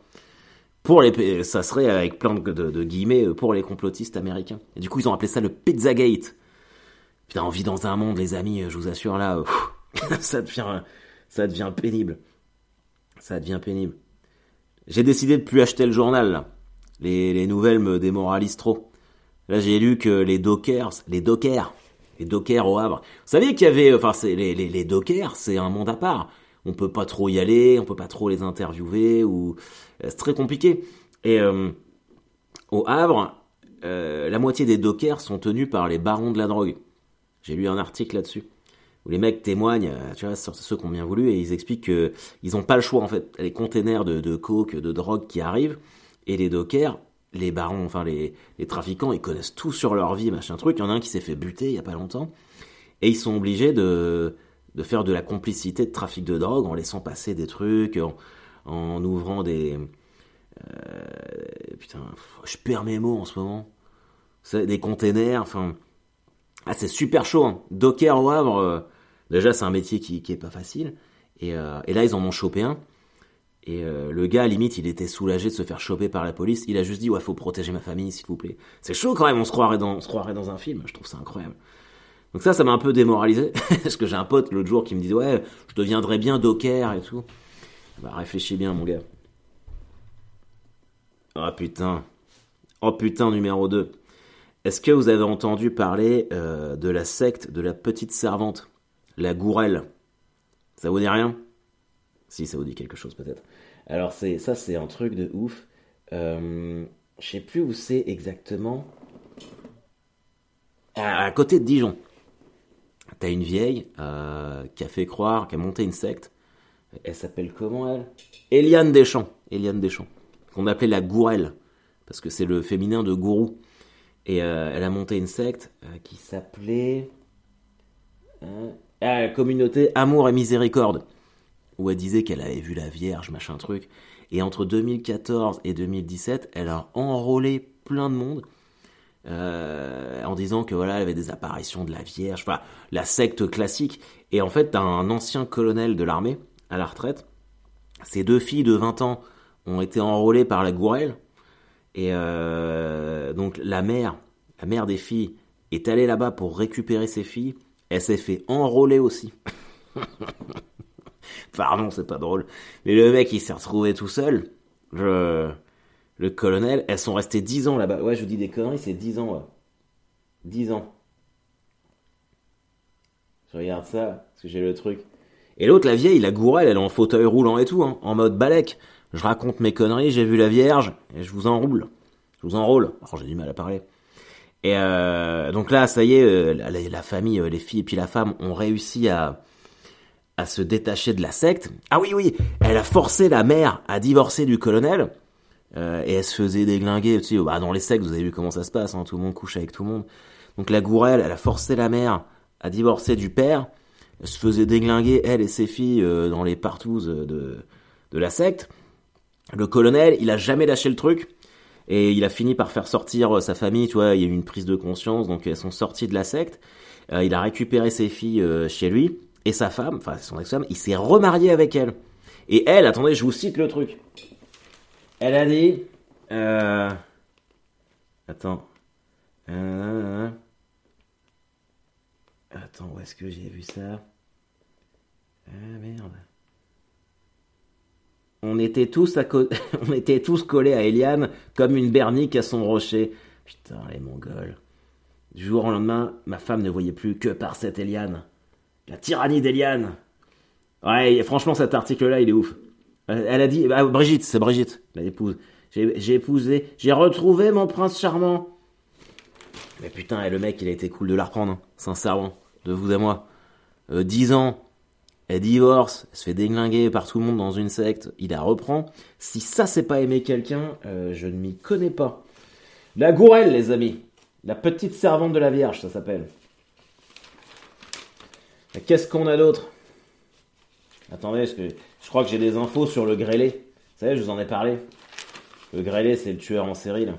Pour 0.84 1.02
les, 1.02 1.44
ça 1.44 1.64
serait 1.64 1.90
avec 1.90 2.20
plein 2.20 2.34
de, 2.36 2.52
de, 2.52 2.70
de 2.70 2.84
guillemets 2.84 3.26
pour 3.34 3.54
les 3.54 3.62
complotistes 3.62 4.18
américains. 4.18 4.60
Et 4.76 4.80
du 4.80 4.90
coup, 4.90 5.00
ils 5.00 5.08
ont 5.08 5.14
appelé 5.14 5.28
ça 5.28 5.40
le 5.42 5.50
Pizzagate. 5.50 6.36
Putain, 7.28 7.44
on 7.44 7.50
vit 7.50 7.64
dans 7.64 7.88
un 7.88 7.96
monde, 7.96 8.18
les 8.18 8.34
amis, 8.34 8.64
je 8.68 8.78
vous 8.78 8.88
assure, 8.88 9.18
là, 9.18 9.44
ça 10.20 10.42
devient, 10.42 10.84
ça 11.30 11.48
devient 11.48 11.72
pénible. 11.76 12.20
Ça 13.20 13.40
devient 13.40 13.60
pénible. 13.64 13.96
J'ai 14.88 15.04
décidé 15.04 15.38
de 15.38 15.44
plus 15.44 15.62
acheter 15.62 15.86
le 15.86 15.92
journal, 15.92 16.32
là. 16.32 16.50
Les, 17.00 17.34
les 17.34 17.48
nouvelles 17.48 17.80
me 17.80 18.00
démoralisent 18.00 18.58
trop. 18.58 18.92
Là, 19.50 19.60
j'ai 19.60 19.80
lu 19.80 19.98
que 19.98 20.22
les 20.22 20.40
dockers, 20.40 20.92
les 21.08 21.22
dockers, 21.22 21.74
les 22.20 22.26
dockers 22.26 22.68
au 22.68 22.80
Havre. 22.80 23.02
Vous 23.02 23.04
saviez 23.26 23.56
qu'il 23.56 23.68
y 23.68 23.70
avait, 23.70 23.94
enfin, 23.94 24.14
c'est, 24.14 24.36
les 24.36 24.86
dockers, 24.86 25.36
c'est 25.36 25.58
un 25.58 25.70
monde 25.70 25.90
à 25.90 25.96
part. 25.96 26.30
On 26.66 26.74
peut 26.74 26.92
pas 26.92 27.06
trop 27.06 27.28
y 27.30 27.40
aller, 27.40 27.78
on 27.80 27.86
peut 27.86 27.96
pas 27.96 28.08
trop 28.08 28.30
les 28.30 28.42
interviewer, 28.42 29.24
ou 29.24 29.56
euh, 30.04 30.08
c'est 30.10 30.18
très 30.18 30.34
compliqué. 30.34 30.86
Et 31.24 31.40
euh, 31.40 31.72
au 32.72 32.86
Havre, 32.88 33.36
euh, 33.84 34.30
la 34.30 34.40
moitié 34.40 34.66
des 34.66 34.78
dockers 34.78 35.20
sont 35.20 35.40
tenus 35.40 35.70
par 35.70 35.88
les 35.88 35.98
barons 35.98 36.32
de 36.32 36.38
la 36.38 36.48
drogue. 36.48 36.76
J'ai 37.44 37.56
lu 37.56 37.68
un 37.68 37.78
article 37.78 38.16
là-dessus 38.16 38.44
où 39.06 39.10
les 39.10 39.18
mecs 39.18 39.44
témoignent, 39.44 39.90
euh, 39.90 40.14
tu 40.16 40.26
vois, 40.26 40.36
sur 40.36 40.56
ceux 40.56 40.78
qui 40.78 40.86
ont 40.86 40.90
bien 40.90 41.06
voulu, 41.06 41.30
et 41.30 41.38
ils 41.38 41.52
expliquent 41.52 41.86
que 41.86 42.14
ils 42.42 42.56
ont 42.56 42.64
pas 42.64 42.76
le 42.76 42.82
choix 42.82 43.04
en 43.04 43.08
fait. 43.08 43.36
Les 43.38 43.52
containers 43.52 44.06
de, 44.06 44.36
coke, 44.36 44.76
de 44.76 44.92
drogue 44.92 45.28
qui 45.28 45.42
arrivent, 45.42 45.78
et 46.26 46.38
les 46.38 46.50
dockers, 46.50 47.00
les 47.34 47.52
barons, 47.52 47.86
enfin 47.86 48.04
les, 48.04 48.34
trafiquants, 48.68 49.12
ils 49.12 49.20
connaissent 49.20 49.56
tout 49.56 49.74
sur 49.74 49.96
leur 49.96 50.16
vie, 50.16 50.32
machin 50.32 50.56
truc. 50.56 50.78
Il 50.78 50.82
y 50.82 50.84
en 50.84 50.90
a 50.90 50.94
un 50.94 51.00
qui 51.00 51.10
s'est 51.10 51.20
fait 51.20 51.36
buter 51.36 51.66
il 51.68 51.74
y 51.74 51.80
a 51.80 51.84
pas 51.84 51.94
longtemps, 51.94 52.32
et 53.02 53.10
ils 53.10 53.16
sont 53.16 53.36
obligés 53.36 53.74
de 53.74 54.36
de 54.76 54.84
faire 54.84 55.04
de 55.04 55.14
la 55.14 55.22
complicité 55.22 55.86
de 55.86 55.92
trafic 55.92 56.24
de 56.26 56.38
drogue 56.40 56.66
en 56.66 56.74
laissant 56.74 57.00
passer 57.00 57.36
des 57.36 57.46
trucs, 57.46 57.98
en, 57.98 58.16
en 58.66 59.04
ouvrant 59.04 59.44
des 59.44 59.78
euh, 60.60 61.76
putain, 61.80 62.00
je 62.46 62.58
perds 62.58 62.84
mes 62.84 63.00
mots 63.00 63.20
en 63.20 63.26
ce 63.26 63.38
moment. 63.40 63.70
Des 64.54 64.80
containers, 64.80 65.42
enfin. 65.42 65.76
Ah, 66.66 66.74
c'est 66.74 66.88
super 66.88 67.26
chaud. 67.26 67.46
Hein. 67.46 67.62
Docker 67.72 68.22
au 68.22 68.30
Havre, 68.30 68.58
euh, 68.58 68.80
déjà, 69.30 69.54
c'est 69.54 69.66
un 69.66 69.70
métier 69.70 70.00
qui, 70.00 70.22
qui 70.22 70.32
est 70.32 70.38
pas 70.38 70.50
facile. 70.50 70.96
Et, 71.40 71.56
euh, 71.56 71.82
là, 71.88 72.04
ils 72.04 72.16
en 72.16 72.24
ont 72.24 72.32
chopé 72.32 72.62
un. 72.62 72.78
Et 73.66 73.84
euh, 73.84 74.12
le 74.12 74.28
gars, 74.28 74.48
limite, 74.48 74.78
il 74.78 74.88
était 74.88 75.08
soulagé 75.08 75.50
de 75.50 75.54
se 75.54 75.64
faire 75.64 75.80
choper 75.80 76.10
par 76.10 76.24
la 76.24 76.34
police. 76.34 76.66
Il 76.68 76.78
a 76.78 76.84
juste 76.84 77.00
dit, 77.00 77.10
ouais, 77.10 77.20
faut 77.20 77.34
protéger 77.34 77.72
ma 77.72 77.80
famille, 77.80 78.12
s'il 78.12 78.26
vous 78.26 78.36
plaît. 78.36 78.58
C'est 78.82 78.94
chaud 78.94 79.14
quand 79.14 79.26
même, 79.26 79.38
on 79.38 79.46
se 79.46 79.52
croirait 79.52 79.78
dans, 79.78 80.50
un 80.50 80.58
film. 80.58 80.84
Je 80.86 80.94
trouve 80.94 81.08
ça 81.08 81.18
incroyable. 81.18 81.56
Donc 82.34 82.42
ça, 82.42 82.54
ça 82.54 82.64
m'a 82.64 82.72
un 82.72 82.78
peu 82.78 82.92
démoralisé. 82.92 83.54
Parce 83.84 83.96
que 83.96 84.06
j'ai 84.06 84.16
un 84.16 84.26
pote 84.26 84.52
l'autre 84.52 84.68
jour 84.68 84.84
qui 84.84 84.96
me 84.96 85.02
disait, 85.02 85.14
ouais, 85.14 85.44
je 85.70 85.76
deviendrais 85.76 86.18
bien 86.18 86.40
docker 86.40 86.94
et 86.94 87.02
tout. 87.02 87.24
Bah, 88.02 88.12
réfléchis 88.16 88.58
bien, 88.58 88.74
mon 88.74 88.84
gars. 88.84 89.00
Oh 91.36 91.50
putain. 91.56 92.04
Oh 92.82 92.92
putain, 92.92 93.32
numéro 93.32 93.68
2. 93.68 93.92
Est-ce 94.66 94.80
que 94.80 94.92
vous 94.92 95.10
avez 95.10 95.24
entendu 95.24 95.72
parler 95.72 96.30
euh, 96.32 96.78
de 96.78 96.88
la 96.88 97.04
secte 97.04 97.52
de 97.52 97.60
la 97.60 97.74
petite 97.74 98.14
servante 98.14 98.70
La 99.18 99.34
gourelle? 99.34 99.84
Ça 100.78 100.90
vous 100.90 101.00
dit 101.00 101.08
rien? 101.10 101.38
Si, 102.30 102.48
ça 102.48 102.58
vous 102.58 102.64
dit 102.64 102.74
quelque 102.74 102.96
chose 102.96 103.14
peut-être. 103.14 103.44
Alors 103.88 104.14
c'est 104.14 104.38
ça, 104.38 104.56
c'est 104.56 104.78
un 104.78 104.88
truc 104.88 105.16
de 105.16 105.30
ouf. 105.34 105.68
Euh, 106.14 106.86
je 107.20 107.30
sais 107.30 107.42
plus 107.42 107.60
où 107.60 107.74
c'est 107.74 108.06
exactement. 108.08 108.88
À, 110.96 111.26
à, 111.26 111.32
côté 111.32 111.60
de 111.60 111.66
Dijon. 111.66 111.98
T'as 113.20 113.30
une 113.30 113.44
vieille 113.44 113.88
euh, 114.00 114.64
qui 114.76 114.86
a 114.86 114.88
fait 114.88 115.06
croire, 115.06 115.50
qui 115.50 115.56
a 115.56 115.58
monté 115.58 115.84
une 115.84 115.92
secte. 115.92 116.32
Elle 117.04 117.16
s'appelle 117.16 117.52
comment 117.52 117.94
elle? 117.94 118.06
Eliane 118.50 118.94
Deschamps. 118.94 119.28
Eliane 119.52 119.82
Deschamps. 119.82 120.08
Qu'on 120.54 120.68
appelait 120.68 120.88
la 120.88 121.02
gourelle. 121.02 121.54
Parce 122.06 122.22
que 122.22 122.30
c'est 122.30 122.46
le 122.46 122.62
féminin 122.62 123.04
de 123.04 123.14
gourou. 123.14 123.58
Et 124.26 124.42
euh, 124.42 124.72
elle 124.74 124.84
a 124.84 124.90
monté 124.90 125.18
une 125.18 125.28
secte 125.28 125.72
euh, 125.84 125.88
qui 126.04 126.16
s'appelait 126.16 127.10
euh, 128.44 129.28
communauté 129.30 129.92
Amour 129.96 130.30
et 130.30 130.32
Miséricorde, 130.32 131.06
où 131.78 131.90
elle 131.90 131.98
disait 131.98 132.24
qu'elle 132.24 132.42
avait 132.42 132.62
vu 132.62 132.74
la 132.74 132.88
Vierge, 132.88 133.30
machin 133.32 133.58
truc. 133.58 133.90
Et 134.32 134.42
entre 134.42 134.66
2014 134.66 135.60
et 135.64 135.74
2017, 135.74 136.52
elle 136.54 136.70
a 136.70 136.90
enrôlé 136.94 137.60
plein 137.60 138.10
de 138.10 138.16
monde 138.16 138.44
en 139.26 140.36
disant 140.36 140.66
que 140.66 140.76
voilà, 140.76 140.96
elle 140.96 141.04
avait 141.04 141.14
des 141.14 141.30
apparitions 141.30 141.86
de 141.86 141.92
la 141.92 142.02
Vierge, 142.02 142.42
enfin 142.42 142.60
la 142.92 143.06
secte 143.06 143.50
classique. 143.50 144.02
Et 144.34 144.42
en 144.42 144.50
fait, 144.50 144.76
un 144.76 145.10
ancien 145.10 145.46
colonel 145.46 145.96
de 145.96 146.04
l'armée 146.04 146.38
à 146.70 146.78
la 146.78 146.86
retraite. 146.86 147.26
Ses 148.04 148.24
deux 148.24 148.40
filles 148.40 148.64
de 148.64 148.74
20 148.74 149.02
ans 149.02 149.22
ont 149.66 149.80
été 149.80 150.02
enrôlées 150.02 150.44
par 150.44 150.64
la 150.64 150.74
Gourelle 150.74 151.16
et 151.96 152.10
euh, 152.12 153.34
donc 153.34 153.60
la 153.64 153.82
mère, 153.82 154.18
la 154.60 154.68
mère 154.68 154.86
des 154.86 154.98
filles, 154.98 155.36
est 155.72 155.88
allée 155.88 156.08
là-bas 156.08 156.32
pour 156.32 156.58
récupérer 156.58 157.08
ses 157.08 157.24
filles. 157.24 157.56
Elle 157.90 158.02
s'est 158.02 158.18
fait 158.18 158.44
enrôler 158.48 159.00
aussi. 159.00 159.34
Pardon, 161.56 161.90
c'est 161.92 162.08
pas 162.08 162.18
drôle. 162.18 162.46
Mais 162.86 162.96
le 162.96 163.12
mec, 163.12 163.32
il 163.32 163.40
s'est 163.40 163.54
retrouvé 163.54 163.94
tout 163.94 164.08
seul. 164.08 164.52
Le 164.92 165.56
colonel, 166.36 166.86
elles 166.88 167.00
sont 167.00 167.14
restées 167.14 167.42
10 167.42 167.68
ans 167.68 167.78
là-bas. 167.78 168.02
Ouais, 168.02 168.16
je 168.16 168.22
vous 168.22 168.28
dis 168.28 168.38
des 168.38 168.50
conneries, 168.50 168.78
c'est 168.78 168.94
10 168.94 169.20
ans. 169.20 169.34
Ouais. 169.34 169.42
10 170.46 170.72
ans. 170.72 170.94
Je 173.52 173.58
regarde 173.58 173.86
ça, 173.86 174.26
parce 174.32 174.42
que 174.42 174.48
j'ai 174.48 174.62
le 174.62 174.74
truc. 174.74 175.02
Et 175.58 175.68
l'autre, 175.68 175.88
la 175.88 175.96
vieille, 175.96 176.20
la 176.20 176.32
gourelle, 176.32 176.68
elle 176.68 176.78
est 176.78 176.80
en 176.80 176.90
fauteuil 176.90 177.26
roulant 177.26 177.60
et 177.60 177.66
tout, 177.66 177.84
hein, 177.84 178.00
en 178.02 178.16
mode 178.16 178.38
balèque 178.38 178.80
je 179.14 179.24
raconte 179.24 179.60
mes 179.60 179.74
conneries, 179.74 180.12
j'ai 180.12 180.26
vu 180.26 180.38
la 180.38 180.50
Vierge, 180.50 180.94
et 181.16 181.24
je 181.24 181.32
vous 181.32 181.48
enroule. 181.48 181.88
Je 182.42 182.48
vous 182.48 182.56
enrôle. 182.56 182.92
Alors 183.02 183.18
j'ai 183.18 183.28
du 183.28 183.36
mal 183.36 183.48
à 183.48 183.54
parler. 183.54 183.82
Et 184.64 184.76
euh, 184.76 185.52
donc 185.52 185.72
là, 185.72 185.88
ça 185.88 186.04
y 186.04 186.14
est, 186.14 186.24
euh, 186.24 186.54
la, 186.54 187.02
famille, 187.02 187.40
euh, 187.40 187.50
les 187.50 187.60
filles 187.60 187.82
et 187.82 187.84
puis 187.84 187.98
la 187.98 188.08
femme 188.08 188.34
ont 188.40 188.54
réussi 188.54 189.10
à, 189.10 189.42
à 190.38 190.46
se 190.46 190.62
détacher 190.62 191.14
de 191.14 191.22
la 191.22 191.32
secte. 191.32 191.72
Ah 191.92 192.00
oui, 192.00 192.14
oui, 192.14 192.36
elle 192.62 192.78
a 192.78 192.84
forcé 192.84 193.30
la 193.30 193.44
mère 193.44 193.82
à 193.88 194.00
divorcer 194.00 194.46
du 194.46 194.58
colonel. 194.58 195.10
Et 195.76 196.14
elle 196.14 196.24
se 196.24 196.36
faisait 196.36 196.66
déglinguer. 196.66 197.20
Tu 197.20 197.36
sais, 197.36 197.44
bah, 197.44 197.60
dans 197.60 197.72
les 197.72 197.80
sectes, 197.80 198.04
vous 198.04 198.14
avez 198.14 198.22
vu 198.22 198.30
comment 198.30 198.52
ça 198.52 198.64
se 198.64 198.70
passe, 198.70 198.94
hein, 198.94 199.04
tout 199.06 199.18
le 199.18 199.24
monde 199.24 199.34
couche 199.34 199.58
avec 199.58 199.72
tout 199.72 199.84
le 199.84 199.90
monde. 199.90 200.04
Donc 200.56 200.70
la 200.70 200.82
gourelle, 200.82 201.20
elle 201.20 201.32
a 201.32 201.38
forcé 201.38 201.76
la 201.76 201.90
mère 201.90 202.26
à 202.60 202.70
divorcer 202.70 203.16
du 203.16 203.32
père. 203.32 203.66
Elle 204.22 204.28
se 204.28 204.38
faisait 204.38 204.68
déglinguer, 204.68 205.22
elle 205.24 205.42
et 205.42 205.48
ses 205.48 205.66
filles, 205.66 206.04
dans 206.30 206.44
les 206.44 206.56
partouzes 206.56 207.08
de, 207.08 207.58
de 208.12 208.20
la 208.20 208.30
secte. 208.30 208.70
Le 209.56 209.68
colonel, 209.68 210.18
il 210.20 210.30
a 210.30 210.38
jamais 210.38 210.66
lâché 210.66 210.90
le 210.90 210.96
truc. 210.96 211.30
Et 211.88 212.12
il 212.12 212.24
a 212.24 212.30
fini 212.30 212.56
par 212.56 212.72
faire 212.72 212.88
sortir 212.88 213.38
euh, 213.38 213.42
sa 213.42 213.56
famille, 213.56 213.88
tu 213.88 213.96
vois, 213.96 214.16
il 214.16 214.22
y 214.22 214.24
a 214.24 214.28
eu 214.28 214.32
une 214.32 214.46
prise 214.46 214.66
de 214.66 214.78
conscience, 214.78 215.28
donc 215.28 215.46
elles 215.48 215.58
sont 215.58 215.72
sorties 215.72 216.08
de 216.08 216.14
la 216.14 216.24
secte. 216.24 216.62
Euh, 217.12 217.26
il 217.26 217.34
a 217.34 217.42
récupéré 217.42 217.90
ses 217.90 218.08
filles 218.08 218.42
euh, 218.42 218.70
chez 218.70 218.90
lui, 218.90 219.20
et 219.44 219.52
sa 219.52 219.70
femme, 219.70 219.98
enfin 219.98 220.18
son 220.18 220.40
ex-femme, 220.40 220.66
il 220.70 220.78
s'est 220.78 220.96
remarié 220.96 221.52
avec 221.52 221.76
elle. 221.76 221.94
Et 222.48 222.64
elle, 222.70 222.88
attendez, 222.88 223.16
je 223.16 223.26
vous 223.26 223.34
cite 223.34 223.58
le 223.58 223.68
truc. 223.68 223.98
Elle 225.20 225.36
a 225.36 225.46
dit... 225.46 225.82
Euh... 226.32 226.90
Attends. 228.30 228.66
Attends, 232.50 232.94
où 232.96 233.00
est-ce 233.02 233.16
que 233.16 233.30
j'ai 233.30 233.50
vu 233.50 233.62
ça? 233.62 234.02
Ah 235.48 235.78
merde. 235.82 236.14
on 238.44 238.60
était 238.60 238.88
tous 240.22 240.44
collés 240.44 240.74
à 240.74 240.84
Eliane 240.84 241.30
comme 241.56 241.78
une 241.78 241.92
bernique 241.92 242.36
à 242.36 242.42
son 242.42 242.64
rocher. 242.64 243.14
Putain, 243.46 243.80
les 243.92 244.00
Mongols. 244.00 244.58
Du 245.34 245.46
jour 245.46 245.66
au 245.66 245.72
lendemain, 245.72 246.14
ma 246.26 246.38
femme 246.38 246.62
ne 246.62 246.70
voyait 246.70 246.92
plus 246.92 247.18
que 247.18 247.30
par 247.30 247.56
cette 247.56 247.80
Eliane. 247.80 248.24
La 248.88 248.98
tyrannie 248.98 249.42
d'Eliane. 249.42 249.96
Ouais, 250.84 251.24
franchement, 251.24 251.56
cet 251.56 251.74
article-là, 251.74 252.22
il 252.22 252.30
est 252.30 252.34
ouf. 252.34 252.54
Elle 253.08 253.42
a 253.42 253.48
dit, 253.48 253.68
bah, 253.68 253.84
Brigitte, 253.86 254.24
c'est 254.24 254.40
Brigitte, 254.40 254.82
l'épouse. 254.96 255.38
J'ai 255.72 256.14
épousé, 256.14 256.70
j'ai 256.78 256.92
retrouvé 256.92 257.52
mon 257.52 257.66
prince 257.66 258.00
charmant. 258.00 258.50
Mais 259.82 259.90
putain, 259.90 260.30
le 260.30 260.38
mec, 260.38 260.62
il 260.62 260.68
a 260.68 260.72
été 260.72 260.88
cool 260.88 261.08
de 261.08 261.16
la 261.16 261.26
reprendre, 261.26 261.54
hein, 261.54 261.60
sincèrement, 261.78 262.38
de 262.66 262.74
vous 262.74 262.92
à 262.92 262.98
moi. 262.98 263.28
Euh, 263.90 264.04
10 264.04 264.34
ans, 264.34 264.70
elle 265.28 265.40
divorce, 265.40 266.08
elle 266.12 266.18
se 266.18 266.24
fait 266.24 266.34
déglinguer 266.34 266.90
par 266.90 267.08
tout 267.08 267.20
le 267.20 267.26
monde 267.26 267.38
dans 267.38 267.52
une 267.52 267.70
secte, 267.70 268.12
il 268.20 268.32
la 268.32 268.42
reprend. 268.42 268.86
Si 269.20 269.40
ça, 269.40 269.66
c'est 269.66 269.84
pas 269.84 270.02
aimer 270.02 270.22
quelqu'un, 270.22 270.78
euh, 270.86 271.14
je 271.14 271.28
ne 271.28 271.34
m'y 271.34 271.56
connais 271.56 271.90
pas. 271.90 272.24
La 272.96 273.12
gourelle, 273.12 273.52
les 273.54 273.72
amis. 273.72 274.02
La 274.44 274.56
petite 274.56 274.94
servante 274.94 275.34
de 275.34 275.40
la 275.40 275.50
Vierge, 275.50 275.82
ça 275.82 275.90
s'appelle. 275.90 276.28
Qu'est-ce 278.86 279.08
qu'on 279.08 279.28
a 279.28 279.38
d'autre? 279.38 279.70
Attendez, 281.12 281.46
je 281.46 282.10
crois 282.10 282.24
que 282.24 282.30
j'ai 282.30 282.40
des 282.40 282.58
infos 282.58 282.88
sur 282.88 283.06
le 283.06 283.16
grêlé. 283.16 283.50
Vous 283.50 284.00
savez, 284.00 284.18
je 284.18 284.24
vous 284.24 284.30
en 284.30 284.40
ai 284.40 284.46
parlé. 284.46 284.80
Le 285.74 285.82
grêlé, 285.82 286.16
c'est 286.16 286.34
le 286.34 286.38
tueur 286.38 286.66
en 286.66 286.74
série, 286.74 287.06
là. 287.06 287.14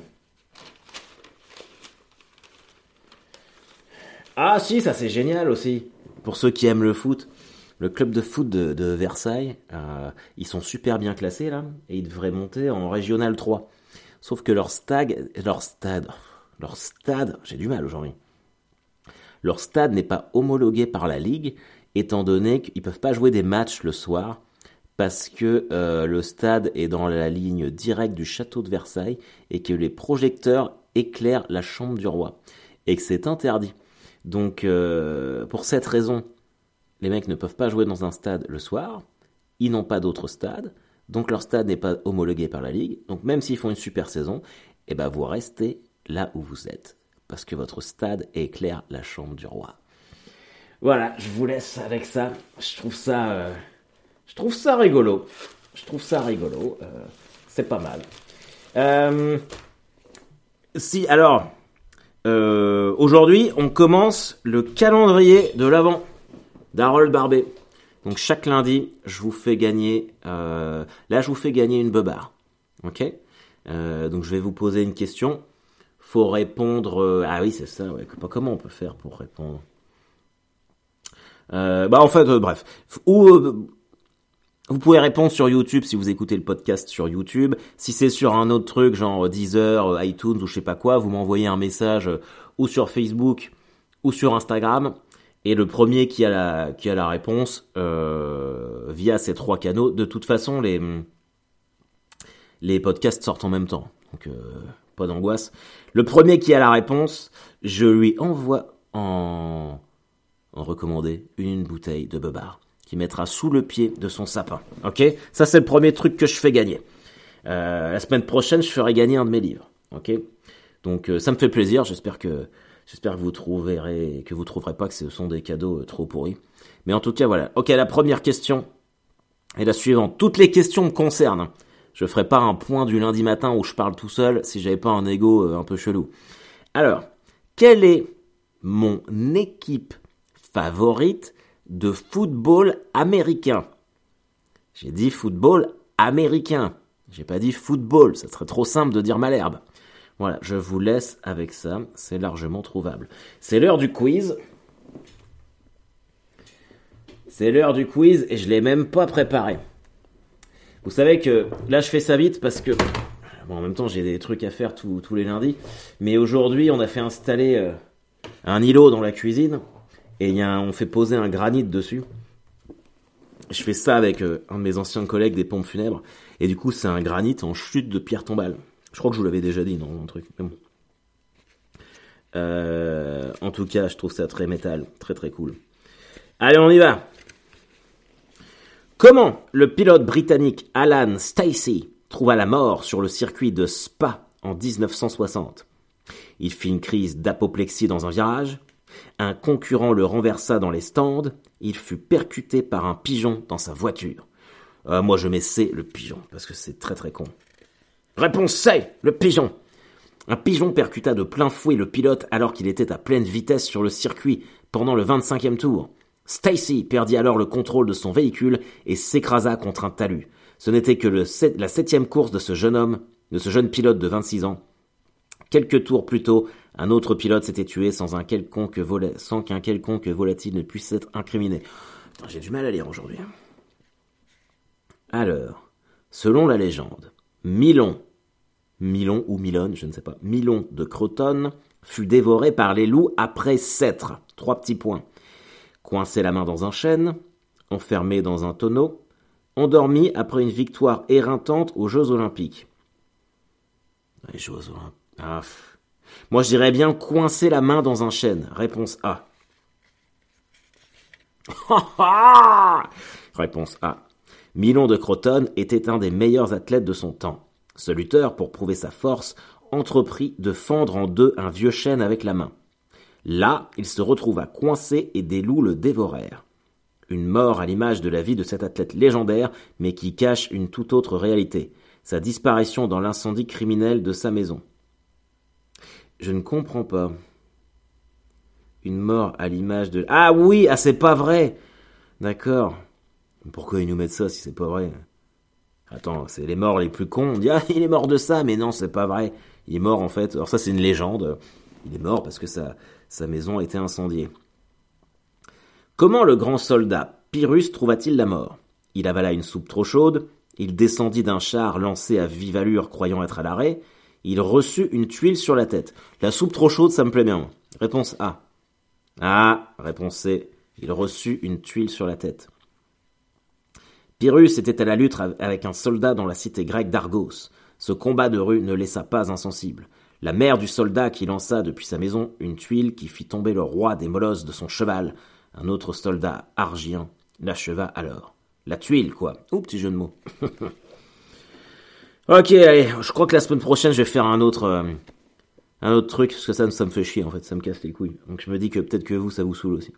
Ah 4.36 4.58
si, 4.58 4.80
ça 4.80 4.92
c'est 4.94 5.08
génial 5.08 5.48
aussi. 5.48 5.86
Pour 6.24 6.36
ceux 6.36 6.50
qui 6.50 6.66
aiment 6.66 6.82
le 6.82 6.92
foot, 6.92 7.28
le 7.78 7.88
club 7.88 8.10
de 8.10 8.20
foot 8.20 8.48
de, 8.48 8.84
Versailles, 8.84 9.56
euh, 9.72 10.10
ils 10.36 10.46
sont 10.46 10.60
super 10.60 10.98
bien 10.98 11.14
classés 11.14 11.50
là, 11.50 11.64
et 11.88 11.98
ils 11.98 12.08
devraient 12.08 12.30
monter 12.30 12.70
en 12.70 12.88
Régional 12.88 13.36
3. 13.36 13.70
Sauf 14.20 14.42
que 14.42 14.52
leur 14.52 14.70
stade, 14.70 15.30
leur 15.44 15.62
stade, 15.62 16.08
leur 16.60 16.76
stade, 16.76 17.38
j'ai 17.44 17.56
du 17.56 17.68
mal 17.68 17.84
aujourd'hui. 17.84 18.14
Leur 19.42 19.60
stade 19.60 19.92
n'est 19.92 20.02
pas 20.02 20.30
homologué 20.32 20.86
par 20.86 21.06
la 21.06 21.18
Ligue, 21.18 21.56
étant 21.94 22.24
donné 22.24 22.62
qu'ils 22.62 22.82
peuvent 22.82 23.00
pas 23.00 23.12
jouer 23.12 23.30
des 23.30 23.42
matchs 23.42 23.82
le 23.82 23.92
soir, 23.92 24.40
parce 24.96 25.28
que 25.28 25.66
euh, 25.72 26.06
le 26.06 26.22
stade 26.22 26.70
est 26.74 26.88
dans 26.88 27.08
la 27.08 27.28
ligne 27.28 27.70
directe 27.70 28.14
du 28.14 28.24
château 28.24 28.62
de 28.62 28.70
Versailles, 28.70 29.18
et 29.50 29.60
que 29.60 29.72
les 29.72 29.90
projecteurs 29.90 30.76
éclairent 30.94 31.46
la 31.48 31.62
chambre 31.62 31.98
du 31.98 32.06
roi, 32.06 32.40
et 32.86 32.96
que 32.96 33.02
c'est 33.02 33.26
interdit. 33.26 33.74
Donc, 34.24 34.64
euh, 34.64 35.44
pour 35.46 35.64
cette 35.64 35.84
raison, 35.84 36.24
les 37.00 37.08
mecs 37.10 37.28
ne 37.28 37.34
peuvent 37.34 37.56
pas 37.56 37.68
jouer 37.68 37.84
dans 37.84 38.04
un 38.04 38.10
stade 38.10 38.46
le 38.48 38.58
soir, 38.58 39.02
ils 39.60 39.70
n'ont 39.70 39.84
pas 39.84 40.00
d'autre 40.00 40.28
stade, 40.28 40.72
donc 41.08 41.30
leur 41.30 41.42
stade 41.42 41.66
n'est 41.66 41.76
pas 41.76 41.96
homologué 42.04 42.48
par 42.48 42.60
la 42.60 42.70
Ligue, 42.70 42.98
donc 43.08 43.24
même 43.24 43.40
s'ils 43.40 43.58
font 43.58 43.70
une 43.70 43.76
super 43.76 44.08
saison, 44.08 44.42
eh 44.88 44.94
ben 44.94 45.08
vous 45.08 45.24
restez 45.24 45.80
là 46.06 46.30
où 46.34 46.42
vous 46.42 46.68
êtes, 46.68 46.96
parce 47.28 47.44
que 47.44 47.56
votre 47.56 47.80
stade 47.80 48.28
éclaire 48.34 48.84
la 48.90 49.02
chambre 49.02 49.34
du 49.34 49.46
roi. 49.46 49.76
Voilà, 50.84 51.14
je 51.16 51.30
vous 51.30 51.46
laisse 51.46 51.78
avec 51.78 52.04
ça. 52.04 52.30
Je 52.58 52.76
trouve 52.76 52.94
ça, 52.94 53.30
euh, 53.30 53.54
je 54.26 54.34
trouve 54.34 54.52
ça 54.52 54.76
rigolo. 54.76 55.26
Je 55.74 55.84
trouve 55.86 56.02
ça 56.02 56.20
rigolo. 56.20 56.76
Euh, 56.82 56.86
c'est 57.48 57.68
pas 57.68 57.78
mal. 57.78 58.02
Euh, 58.76 59.38
si, 60.76 61.06
alors, 61.08 61.50
aujourd'hui, 62.26 63.50
on 63.56 63.70
commence 63.70 64.38
le 64.42 64.62
calendrier 64.62 65.52
de 65.54 65.66
l'avant 65.66 66.02
d'Harold 66.74 67.10
Barbet. 67.10 67.46
Donc 68.04 68.18
chaque 68.18 68.44
lundi, 68.46 68.92
je 69.06 69.22
vous 69.22 69.32
fais 69.32 69.56
gagner. 69.56 70.12
là, 70.24 70.86
je 71.10 71.26
vous 71.28 71.34
fais 71.34 71.52
gagner 71.52 71.80
une 71.80 71.90
beubare. 71.90 72.32
Ok? 72.82 73.02
donc 73.66 74.24
je 74.24 74.30
vais 74.30 74.40
vous 74.40 74.52
poser 74.52 74.82
une 74.82 74.92
question 74.92 75.40
faut 76.14 76.28
répondre. 76.28 77.02
Euh, 77.02 77.24
ah 77.26 77.40
oui, 77.42 77.50
c'est 77.50 77.66
ça. 77.66 77.86
Comment 78.30 78.52
on 78.52 78.56
peut 78.56 78.68
faire 78.68 78.94
pour 78.94 79.18
répondre? 79.18 79.60
Euh, 81.52 81.88
Bah 81.88 82.00
en 82.00 82.06
fait, 82.06 82.28
euh, 82.28 82.38
bref. 82.38 82.64
Ou 83.04 83.66
vous 84.68 84.78
pouvez 84.78 85.00
répondre 85.00 85.32
sur 85.32 85.48
YouTube 85.48 85.82
si 85.82 85.96
vous 85.96 86.08
écoutez 86.08 86.36
le 86.36 86.44
podcast 86.44 86.88
sur 86.88 87.08
YouTube. 87.08 87.56
Si 87.76 87.92
c'est 87.92 88.10
sur 88.10 88.34
un 88.34 88.48
autre 88.50 88.66
truc, 88.66 88.94
genre 88.94 89.28
Deezer, 89.28 90.04
iTunes 90.04 90.40
ou 90.40 90.46
je 90.46 90.54
sais 90.54 90.60
pas 90.60 90.76
quoi, 90.76 90.98
vous 90.98 91.10
m'envoyez 91.10 91.48
un 91.48 91.56
message 91.56 92.08
ou 92.58 92.68
sur 92.68 92.90
Facebook 92.90 93.50
ou 94.04 94.12
sur 94.12 94.36
Instagram. 94.36 94.94
Et 95.44 95.54
le 95.54 95.66
premier 95.66 96.08
qui 96.08 96.24
a 96.24 96.30
la, 96.30 96.72
qui 96.72 96.88
a 96.88 96.94
la 96.94 97.08
réponse 97.08 97.68
via 97.74 99.18
ces 99.18 99.34
trois 99.34 99.58
canaux, 99.58 99.90
de 99.90 100.04
toute 100.04 100.24
façon, 100.24 100.60
les, 100.60 100.80
les 102.62 102.80
podcasts 102.80 103.22
sortent 103.22 103.44
en 103.44 103.50
même 103.50 103.66
temps. 103.66 103.88
Donc, 104.12 104.28
pas 104.96 105.06
d'angoisse. 105.06 105.52
Le 105.92 106.04
premier 106.04 106.38
qui 106.38 106.54
a 106.54 106.58
la 106.58 106.70
réponse, 106.70 107.30
je 107.62 107.86
lui 107.86 108.14
envoie 108.18 108.74
en, 108.92 109.80
en 110.52 110.62
recommandé 110.62 111.26
une 111.36 111.64
bouteille 111.64 112.06
de 112.06 112.18
Bobard 112.18 112.60
qui 112.86 112.96
mettra 112.96 113.26
sous 113.26 113.50
le 113.50 113.62
pied 113.62 113.92
de 113.98 114.08
son 114.08 114.24
sapin. 114.26 114.60
Ok? 114.84 115.02
Ça, 115.32 115.46
c'est 115.46 115.58
le 115.58 115.64
premier 115.64 115.92
truc 115.92 116.16
que 116.16 116.26
je 116.26 116.36
fais 116.36 116.52
gagner. 116.52 116.80
Euh, 117.46 117.92
la 117.92 118.00
semaine 118.00 118.22
prochaine, 118.22 118.62
je 118.62 118.70
ferai 118.70 118.94
gagner 118.94 119.16
un 119.16 119.24
de 119.24 119.30
mes 119.30 119.40
livres. 119.40 119.70
Ok? 119.90 120.12
Donc, 120.82 121.10
euh, 121.10 121.18
ça 121.18 121.32
me 121.32 121.36
fait 121.36 121.48
plaisir. 121.48 121.84
J'espère 121.84 122.18
que 122.18 122.46
j'espère 122.86 123.12
que 123.12 123.20
vous 123.20 123.30
trouverez 123.30 124.22
que 124.26 124.34
vous 124.34 124.44
trouverez 124.44 124.76
pas 124.76 124.88
que 124.88 124.94
ce 124.94 125.10
sont 125.10 125.26
des 125.26 125.42
cadeaux 125.42 125.80
euh, 125.80 125.84
trop 125.84 126.06
pourris. 126.06 126.36
Mais 126.86 126.92
en 126.92 127.00
tout 127.00 127.12
cas, 127.12 127.26
voilà. 127.26 127.50
Ok, 127.54 127.68
la 127.68 127.86
première 127.86 128.22
question 128.22 128.64
est 129.56 129.64
la 129.64 129.72
suivante. 129.72 130.18
Toutes 130.18 130.38
les 130.38 130.50
questions 130.50 130.84
me 130.84 130.90
concernent. 130.90 131.48
Je 131.92 132.06
ferais 132.06 132.28
pas 132.28 132.38
un 132.38 132.54
point 132.54 132.86
du 132.86 132.98
lundi 132.98 133.22
matin 133.22 133.54
où 133.54 133.62
je 133.62 133.74
parle 133.74 133.94
tout 133.94 134.08
seul 134.08 134.44
si 134.44 134.60
j'avais 134.60 134.76
pas 134.76 134.90
un 134.90 135.06
ego 135.06 135.48
euh, 135.48 135.56
un 135.56 135.64
peu 135.64 135.76
chelou. 135.76 136.10
Alors, 136.74 137.04
quelle 137.56 137.84
est 137.84 138.06
mon 138.62 139.00
équipe 139.34 139.94
favorite 140.52 141.34
de 141.68 141.92
football 141.92 142.78
américain? 142.94 143.66
J'ai 144.74 144.90
dit 144.90 145.10
football 145.10 145.72
américain. 145.98 146.74
J'ai 147.10 147.22
pas 147.22 147.38
dit 147.38 147.52
football, 147.52 148.16
ça 148.16 148.26
serait 148.26 148.44
trop 148.44 148.64
simple 148.64 148.92
de 148.92 149.00
dire 149.00 149.18
Malherbe. 149.18 149.60
Voilà, 150.18 150.38
je 150.42 150.54
vous 150.54 150.78
laisse 150.78 151.18
avec 151.22 151.52
ça, 151.52 151.80
c'est 151.94 152.18
largement 152.18 152.62
trouvable. 152.62 153.08
C'est 153.40 153.58
l'heure 153.58 153.78
du 153.78 153.92
quiz. 153.92 154.36
C'est 157.26 157.50
l'heure 157.50 157.72
du 157.72 157.86
quiz 157.86 158.26
et 158.28 158.36
je 158.36 158.48
l'ai 158.48 158.60
même 158.60 158.86
pas 158.86 159.06
préparé. 159.06 159.58
Vous 160.84 160.90
savez 160.90 161.18
que 161.18 161.48
là, 161.68 161.80
je 161.80 161.88
fais 161.88 162.00
ça 162.00 162.16
vite 162.16 162.40
parce 162.40 162.60
que 162.60 162.72
en 163.50 163.60
même 163.60 163.74
temps, 163.74 163.88
j'ai 163.88 164.02
des 164.02 164.18
trucs 164.18 164.42
à 164.42 164.50
faire 164.50 164.74
tous 164.74 165.14
les 165.14 165.24
lundis. 165.24 165.56
Mais 166.00 166.16
aujourd'hui, 166.16 166.70
on 166.70 166.80
a 166.80 166.86
fait 166.86 167.00
installer 167.00 167.56
euh, 167.56 167.72
un 168.44 168.62
îlot 168.62 168.90
dans 168.90 169.00
la 169.00 169.12
cuisine 169.12 169.60
et 170.20 170.30
y 170.30 170.42
a 170.42 170.60
on 170.60 170.72
fait 170.72 170.86
poser 170.86 171.16
un 171.16 171.28
granit 171.28 171.64
dessus. 171.64 172.02
Je 173.50 173.62
fais 173.62 173.74
ça 173.74 173.96
avec 173.96 174.22
euh, 174.22 174.44
un 174.48 174.58
de 174.58 174.62
mes 174.62 174.78
anciens 174.78 175.04
collègues 175.06 175.34
des 175.34 175.44
pompes 175.44 175.66
funèbres 175.66 176.02
et 176.40 176.48
du 176.48 176.56
coup, 176.56 176.72
c'est 176.72 176.88
un 176.88 177.02
granit 177.02 177.36
en 177.42 177.54
chute 177.54 177.88
de 177.88 177.98
pierre 177.98 178.24
tombale. 178.24 178.56
Je 178.94 179.00
crois 179.00 179.10
que 179.10 179.16
je 179.16 179.20
vous 179.20 179.24
l'avais 179.24 179.40
déjà 179.40 179.64
dit 179.64 179.76
dans 179.76 179.90
un 179.90 180.06
truc. 180.06 180.24
Euh, 182.36 183.32
en 183.40 183.50
tout 183.50 183.66
cas, 183.66 183.88
je 183.88 183.96
trouve 183.96 184.12
ça 184.12 184.28
très 184.28 184.46
métal, 184.46 184.86
très 185.00 185.14
très 185.14 185.30
cool. 185.30 185.56
Allez, 186.38 186.58
on 186.58 186.70
y 186.70 186.78
va. 186.78 187.08
Comment 188.96 189.44
le 189.50 189.74
pilote 189.74 190.06
britannique 190.06 190.70
Alan 190.74 191.18
Stacey 191.18 191.88
trouva 192.08 192.36
la 192.36 192.46
mort 192.46 192.84
sur 192.84 193.00
le 193.00 193.08
circuit 193.08 193.50
de 193.50 193.66
Spa 193.66 194.28
en 194.42 194.54
1960 194.54 195.66
Il 196.38 196.52
fit 196.52 196.68
une 196.68 196.80
crise 196.80 197.16
d'apoplexie 197.16 197.88
dans 197.88 198.06
un 198.06 198.10
virage, 198.10 198.60
un 199.18 199.34
concurrent 199.34 199.92
le 199.92 200.04
renversa 200.04 200.60
dans 200.60 200.70
les 200.70 200.80
stands, 200.80 201.32
il 201.60 201.74
fut 201.74 201.96
percuté 201.96 202.62
par 202.62 202.86
un 202.86 202.94
pigeon 202.94 203.42
dans 203.48 203.58
sa 203.58 203.74
voiture. 203.74 204.28
Euh, 204.86 205.02
moi 205.02 205.16
je 205.16 205.26
mets 205.26 205.40
C 205.40 205.72
le 205.74 205.82
pigeon, 205.82 206.20
parce 206.30 206.46
que 206.46 206.54
c'est 206.54 206.78
très 206.78 206.94
très 206.94 207.10
con. 207.10 207.24
Réponse 208.16 208.54
C, 208.54 208.86
le 209.02 209.12
pigeon. 209.12 209.52
Un 210.28 210.36
pigeon 210.36 210.72
percuta 210.72 211.14
de 211.14 211.24
plein 211.24 211.50
fouet 211.50 211.74
le 211.74 211.90
pilote 211.90 212.26
alors 212.30 212.52
qu'il 212.52 212.68
était 212.68 212.92
à 212.92 212.98
pleine 212.98 213.24
vitesse 213.24 213.64
sur 213.64 213.82
le 213.82 213.88
circuit 213.88 214.44
pendant 214.70 214.94
le 214.94 215.04
25e 215.04 215.56
tour. 215.56 215.90
Stacy 216.24 216.84
perdit 216.84 217.16
alors 217.16 217.36
le 217.36 217.44
contrôle 217.44 217.86
de 217.86 217.92
son 217.92 218.12
véhicule 218.12 218.60
et 218.86 218.96
s'écrasa 218.96 219.56
contre 219.56 219.84
un 219.84 219.90
talus. 219.90 220.28
Ce 220.58 220.70
n'était 220.70 220.96
que 220.96 221.08
la 221.08 221.68
septième 221.68 222.06
course 222.06 222.30
de 222.30 222.38
ce 222.38 222.54
jeune 222.54 222.76
homme, 222.76 223.00
de 223.32 223.38
ce 223.38 223.50
jeune 223.50 223.68
pilote 223.68 223.98
de 223.98 224.06
26 224.06 224.44
ans. 224.44 224.62
Quelques 225.50 225.84
tours 225.84 226.06
plus 226.06 226.22
tôt, 226.22 226.48
un 226.78 226.90
autre 226.90 227.14
pilote 227.14 227.44
s'était 227.44 227.64
tué 227.64 227.90
sans, 227.90 228.16
sans 229.16 229.42
qu'un 229.42 229.60
quelconque 229.60 230.08
volatile 230.08 230.54
ne 230.54 230.62
puisse 230.62 230.92
être 230.92 231.08
incriminé. 231.14 231.62
J'ai 232.28 232.40
du 232.40 232.50
mal 232.50 232.64
à 232.64 232.70
lire 232.70 232.88
aujourd'hui. 232.88 233.18
Hein. 233.20 233.28
Alors, 235.10 235.68
selon 236.10 236.46
la 236.46 236.56
légende, 236.56 237.12
Milon, 237.44 238.00
Milon 238.80 239.24
ou 239.28 239.38
Milone, 239.38 239.76
je 239.76 239.86
ne 239.86 239.92
sais 239.92 240.00
pas, 240.00 240.16
Milon 240.22 240.66
de 240.70 240.84
Croton 240.84 241.52
fut 241.82 242.06
dévoré 242.06 242.52
par 242.52 242.74
les 242.74 242.86
loups 242.86 243.10
après 243.16 243.58
s'être. 243.58 244.20
Trois 244.36 244.60
petits 244.60 244.74
points 244.74 245.04
coincé 245.84 246.22
la 246.22 246.32
main 246.32 246.44
dans 246.44 246.64
un 246.64 246.72
chêne, 246.72 247.14
enfermé 247.70 248.22
dans 248.22 248.44
un 248.44 248.54
tonneau, 248.54 249.06
endormi 249.54 250.10
après 250.16 250.42
une 250.42 250.48
victoire 250.48 251.04
éreintante 251.08 251.72
aux 251.76 251.86
Jeux 251.86 252.10
Olympiques. 252.10 252.66
Jeux 254.32 254.70
Olympiques. 254.70 254.94
Ah, 255.18 255.42
Moi, 256.32 256.42
je 256.42 256.48
dirais 256.48 256.72
bien 256.72 256.92
coincer 256.92 257.50
la 257.50 257.60
main 257.60 257.82
dans 257.82 258.02
un 258.02 258.10
chêne. 258.10 258.48
Réponse 258.56 258.98
A. 259.04 259.26
Réponse 263.34 263.78
A. 263.82 264.03
Milon 264.54 264.86
de 264.86 264.96
Croton 264.96 265.46
était 265.56 265.88
un 265.88 265.98
des 265.98 266.10
meilleurs 266.10 266.52
athlètes 266.52 266.84
de 266.84 266.92
son 266.92 267.12
temps. 267.12 267.48
Ce 267.74 267.90
lutteur, 267.90 268.36
pour 268.36 268.52
prouver 268.52 268.76
sa 268.76 268.90
force, 268.90 269.34
entreprit 269.72 270.36
de 270.38 270.52
fendre 270.52 270.96
en 270.96 271.06
deux 271.06 271.34
un 271.36 271.50
vieux 271.50 271.72
chêne 271.72 272.00
avec 272.00 272.22
la 272.22 272.34
main. 272.34 272.52
Là, 273.24 273.70
il 273.76 273.86
se 273.86 274.00
retrouva 274.00 274.46
coincé 274.46 275.10
et 275.14 275.22
des 275.22 275.42
loups 275.42 275.62
le 275.62 275.74
dévorèrent. 275.74 276.44
Une 277.08 277.26
mort 277.26 277.60
à 277.60 277.66
l'image 277.66 278.00
de 278.00 278.08
la 278.08 278.22
vie 278.22 278.36
de 278.36 278.44
cet 278.44 278.62
athlète 278.62 278.94
légendaire, 278.94 279.50
mais 279.78 279.94
qui 279.94 280.14
cache 280.14 280.50
une 280.50 280.68
toute 280.68 280.92
autre 280.92 281.16
réalité, 281.16 281.72
sa 282.02 282.20
disparition 282.20 282.86
dans 282.86 283.00
l'incendie 283.00 283.46
criminel 283.46 284.02
de 284.02 284.12
sa 284.12 284.30
maison. 284.30 284.60
Je 286.20 286.32
ne 286.32 286.40
comprends 286.40 286.84
pas. 286.84 287.12
Une 288.84 288.98
mort 288.98 289.34
à 289.38 289.48
l'image 289.48 289.90
de... 289.90 290.04
Ah 290.08 290.32
oui, 290.32 290.68
ah 290.68 290.76
c'est 290.76 290.98
pas 290.98 291.14
vrai 291.14 291.56
D'accord. 292.20 292.76
Pourquoi 293.52 293.80
ils 293.80 293.88
nous 293.88 293.96
mettent 293.96 294.12
ça 294.12 294.28
si 294.28 294.40
c'est 294.40 294.54
pas 294.54 294.66
vrai? 294.66 294.92
Attends, 295.90 296.26
c'est 296.28 296.46
les 296.46 296.56
morts 296.56 296.78
les 296.78 296.88
plus 296.88 297.06
cons. 297.06 297.34
On 297.34 297.38
dit, 297.38 297.50
ah, 297.50 297.62
il 297.68 297.82
est 297.82 297.88
mort 297.88 298.06
de 298.06 298.16
ça, 298.16 298.42
mais 298.42 298.56
non, 298.56 298.72
c'est 298.72 298.88
pas 298.88 299.06
vrai. 299.06 299.32
Il 299.68 299.76
est 299.76 299.80
mort 299.80 300.02
en 300.02 300.08
fait. 300.08 300.34
Alors 300.34 300.48
ça, 300.48 300.58
c'est 300.58 300.70
une 300.70 300.80
légende. 300.80 301.38
Il 301.86 301.94
est 301.94 302.02
mort 302.02 302.22
parce 302.22 302.38
que 302.38 302.46
sa, 302.46 302.76
sa 303.08 303.26
maison 303.26 303.58
a 303.58 303.64
été 303.64 303.78
incendiée. 303.78 304.30
Comment 305.96 306.24
le 306.24 306.36
grand 306.36 306.58
soldat 306.58 307.20
Pyrrhus 307.30 307.70
trouva-t-il 307.70 308.16
la 308.16 308.26
mort? 308.26 308.58
Il 308.94 309.06
avala 309.06 309.32
une 309.32 309.42
soupe 309.42 309.68
trop 309.68 309.84
chaude, 309.84 310.28
il 310.56 310.74
descendit 310.74 311.22
d'un 311.22 311.38
char 311.38 311.78
lancé 311.78 312.18
à 312.18 312.26
vive 312.26 312.56
allure 312.56 312.90
croyant 312.90 313.22
être 313.22 313.40
à 313.40 313.42
l'arrêt, 313.42 313.80
il 314.24 314.40
reçut 314.40 314.88
une 314.92 315.06
tuile 315.06 315.36
sur 315.36 315.54
la 315.54 315.66
tête. 315.66 315.94
La 316.22 316.30
soupe 316.30 316.52
trop 316.52 316.68
chaude, 316.68 316.90
ça 316.90 317.04
me 317.04 317.10
plaît 317.10 317.24
bien. 317.24 317.50
Réponse 317.80 318.16
A. 318.18 318.40
Ah, 319.20 319.74
réponse 319.78 320.16
C. 320.16 320.50
Il 320.78 320.90
reçut 320.90 321.38
une 321.42 321.60
tuile 321.60 321.90
sur 321.90 322.06
la 322.06 322.16
tête. 322.16 322.48
Pyrrhus 324.18 324.58
était 324.58 324.80
à 324.80 324.84
la 324.84 324.96
lutte 324.96 325.16
avec 325.38 325.64
un 325.64 325.72
soldat 325.72 326.14
dans 326.14 326.26
la 326.26 326.34
cité 326.34 326.64
grecque 326.64 326.90
d'Argos. 326.90 327.50
Ce 327.78 327.92
combat 327.92 328.28
de 328.28 328.38
rue 328.38 328.62
ne 328.62 328.72
laissa 328.72 329.02
pas 329.02 329.32
insensible. 329.32 329.88
La 330.22 330.32
mère 330.32 330.56
du 330.56 330.68
soldat 330.68 331.10
qui 331.10 331.26
lança 331.26 331.62
depuis 331.62 331.84
sa 331.84 331.98
maison 331.98 332.32
une 332.40 332.56
tuile 332.56 332.94
qui 332.94 333.08
fit 333.08 333.26
tomber 333.26 333.52
le 333.52 333.62
roi 333.62 333.96
des 333.96 334.08
molosses 334.08 334.44
de 334.44 334.52
son 334.52 334.68
cheval, 334.68 335.14
un 335.54 335.68
autre 335.68 335.92
soldat 335.92 336.48
argien, 336.56 337.10
l'acheva 337.40 337.84
alors. 337.84 338.34
La 338.66 338.76
tuile, 338.76 339.12
quoi. 339.12 339.44
Ou 339.52 339.60
petit 339.60 339.78
jeu 339.78 339.90
de 339.90 339.96
mots. 339.96 340.16
ok, 342.28 342.52
allez, 342.52 342.88
je 343.00 343.12
crois 343.12 343.26
que 343.26 343.34
la 343.34 343.40
semaine 343.40 343.60
prochaine, 343.60 343.92
je 343.92 343.98
vais 343.98 344.08
faire 344.08 344.24
un 344.24 344.40
autre, 344.40 344.62
euh, 344.62 344.84
un 345.82 345.92
autre 345.92 346.06
truc, 346.06 346.30
parce 346.30 346.46
que 346.46 346.54
ça, 346.54 346.70
ça 346.70 346.84
me 346.86 346.90
fait 346.90 347.04
chier, 347.04 347.24
en 347.24 347.30
fait, 347.30 347.44
ça 347.44 347.54
me 347.56 347.60
casse 347.60 347.82
les 347.82 347.92
couilles. 347.92 348.16
Donc 348.26 348.40
je 348.40 348.50
me 348.50 348.58
dis 348.58 348.70
que 348.70 348.80
peut-être 348.80 349.04
que 349.04 349.14
vous, 349.14 349.28
ça 349.28 349.44
vous 349.44 349.54
saoule 349.54 349.74
aussi. 349.74 349.92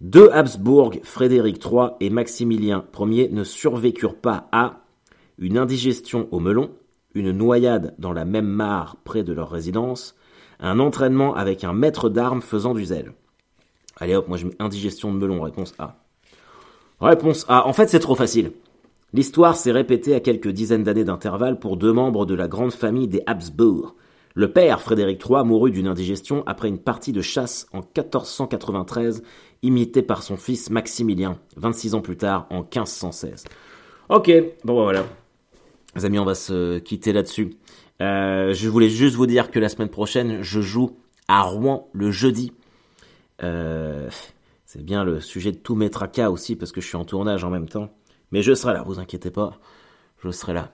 Deux 0.00 0.30
Habsbourg, 0.30 0.94
Frédéric 1.02 1.64
III 1.64 1.90
et 1.98 2.08
Maximilien 2.08 2.84
Ier 3.00 3.30
ne 3.32 3.42
survécurent 3.42 4.14
pas 4.14 4.48
à 4.52 4.84
une 5.38 5.58
indigestion 5.58 6.28
au 6.30 6.38
melon, 6.38 6.70
une 7.14 7.32
noyade 7.32 7.94
dans 7.98 8.12
la 8.12 8.24
même 8.24 8.46
mare 8.46 8.96
près 9.02 9.24
de 9.24 9.32
leur 9.32 9.50
résidence, 9.50 10.14
un 10.60 10.78
entraînement 10.78 11.34
avec 11.34 11.64
un 11.64 11.72
maître 11.72 12.10
d'armes 12.10 12.42
faisant 12.42 12.74
du 12.74 12.84
zèle. 12.84 13.12
Allez 13.96 14.14
hop, 14.14 14.28
moi 14.28 14.36
je 14.36 14.46
mets 14.46 14.56
indigestion 14.60 15.12
de 15.12 15.18
melon, 15.18 15.42
réponse 15.42 15.74
A. 15.80 15.96
Réponse 17.00 17.44
A. 17.48 17.66
En 17.66 17.72
fait, 17.72 17.88
c'est 17.88 17.98
trop 17.98 18.14
facile. 18.14 18.52
L'histoire 19.12 19.56
s'est 19.56 19.72
répétée 19.72 20.14
à 20.14 20.20
quelques 20.20 20.50
dizaines 20.50 20.84
d'années 20.84 21.04
d'intervalle 21.04 21.58
pour 21.58 21.76
deux 21.76 21.92
membres 21.92 22.24
de 22.24 22.34
la 22.34 22.46
grande 22.46 22.72
famille 22.72 23.08
des 23.08 23.22
Habsbourg. 23.26 23.96
Le 24.38 24.52
père, 24.52 24.80
Frédéric 24.80 25.20
III, 25.28 25.42
mourut 25.44 25.72
d'une 25.72 25.88
indigestion 25.88 26.44
après 26.46 26.68
une 26.68 26.78
partie 26.78 27.10
de 27.10 27.20
chasse 27.20 27.66
en 27.72 27.78
1493, 27.78 29.24
imité 29.62 30.00
par 30.00 30.22
son 30.22 30.36
fils 30.36 30.70
Maximilien, 30.70 31.40
26 31.56 31.96
ans 31.96 32.00
plus 32.00 32.16
tard, 32.16 32.46
en 32.50 32.60
1516. 32.60 33.46
Ok, 34.10 34.30
bon 34.62 34.76
bah, 34.76 34.82
voilà. 34.84 35.06
Les 35.96 36.04
amis, 36.04 36.20
on 36.20 36.24
va 36.24 36.36
se 36.36 36.78
quitter 36.78 37.12
là-dessus. 37.12 37.56
Euh, 38.00 38.54
je 38.54 38.68
voulais 38.68 38.90
juste 38.90 39.16
vous 39.16 39.26
dire 39.26 39.50
que 39.50 39.58
la 39.58 39.68
semaine 39.68 39.88
prochaine, 39.88 40.40
je 40.40 40.60
joue 40.60 40.96
à 41.26 41.42
Rouen 41.42 41.88
le 41.92 42.12
jeudi. 42.12 42.52
Euh, 43.42 44.08
c'est 44.66 44.84
bien 44.84 45.02
le 45.02 45.18
sujet 45.18 45.50
de 45.50 45.58
tous 45.58 45.74
mes 45.74 45.90
tracas 45.90 46.30
aussi 46.30 46.54
parce 46.54 46.70
que 46.70 46.80
je 46.80 46.86
suis 46.86 46.96
en 46.96 47.04
tournage 47.04 47.42
en 47.42 47.50
même 47.50 47.68
temps. 47.68 47.90
Mais 48.30 48.42
je 48.42 48.54
serai 48.54 48.72
là, 48.72 48.84
vous 48.86 49.00
inquiétez 49.00 49.32
pas, 49.32 49.58
je 50.22 50.30
serai 50.30 50.52
là. 50.52 50.70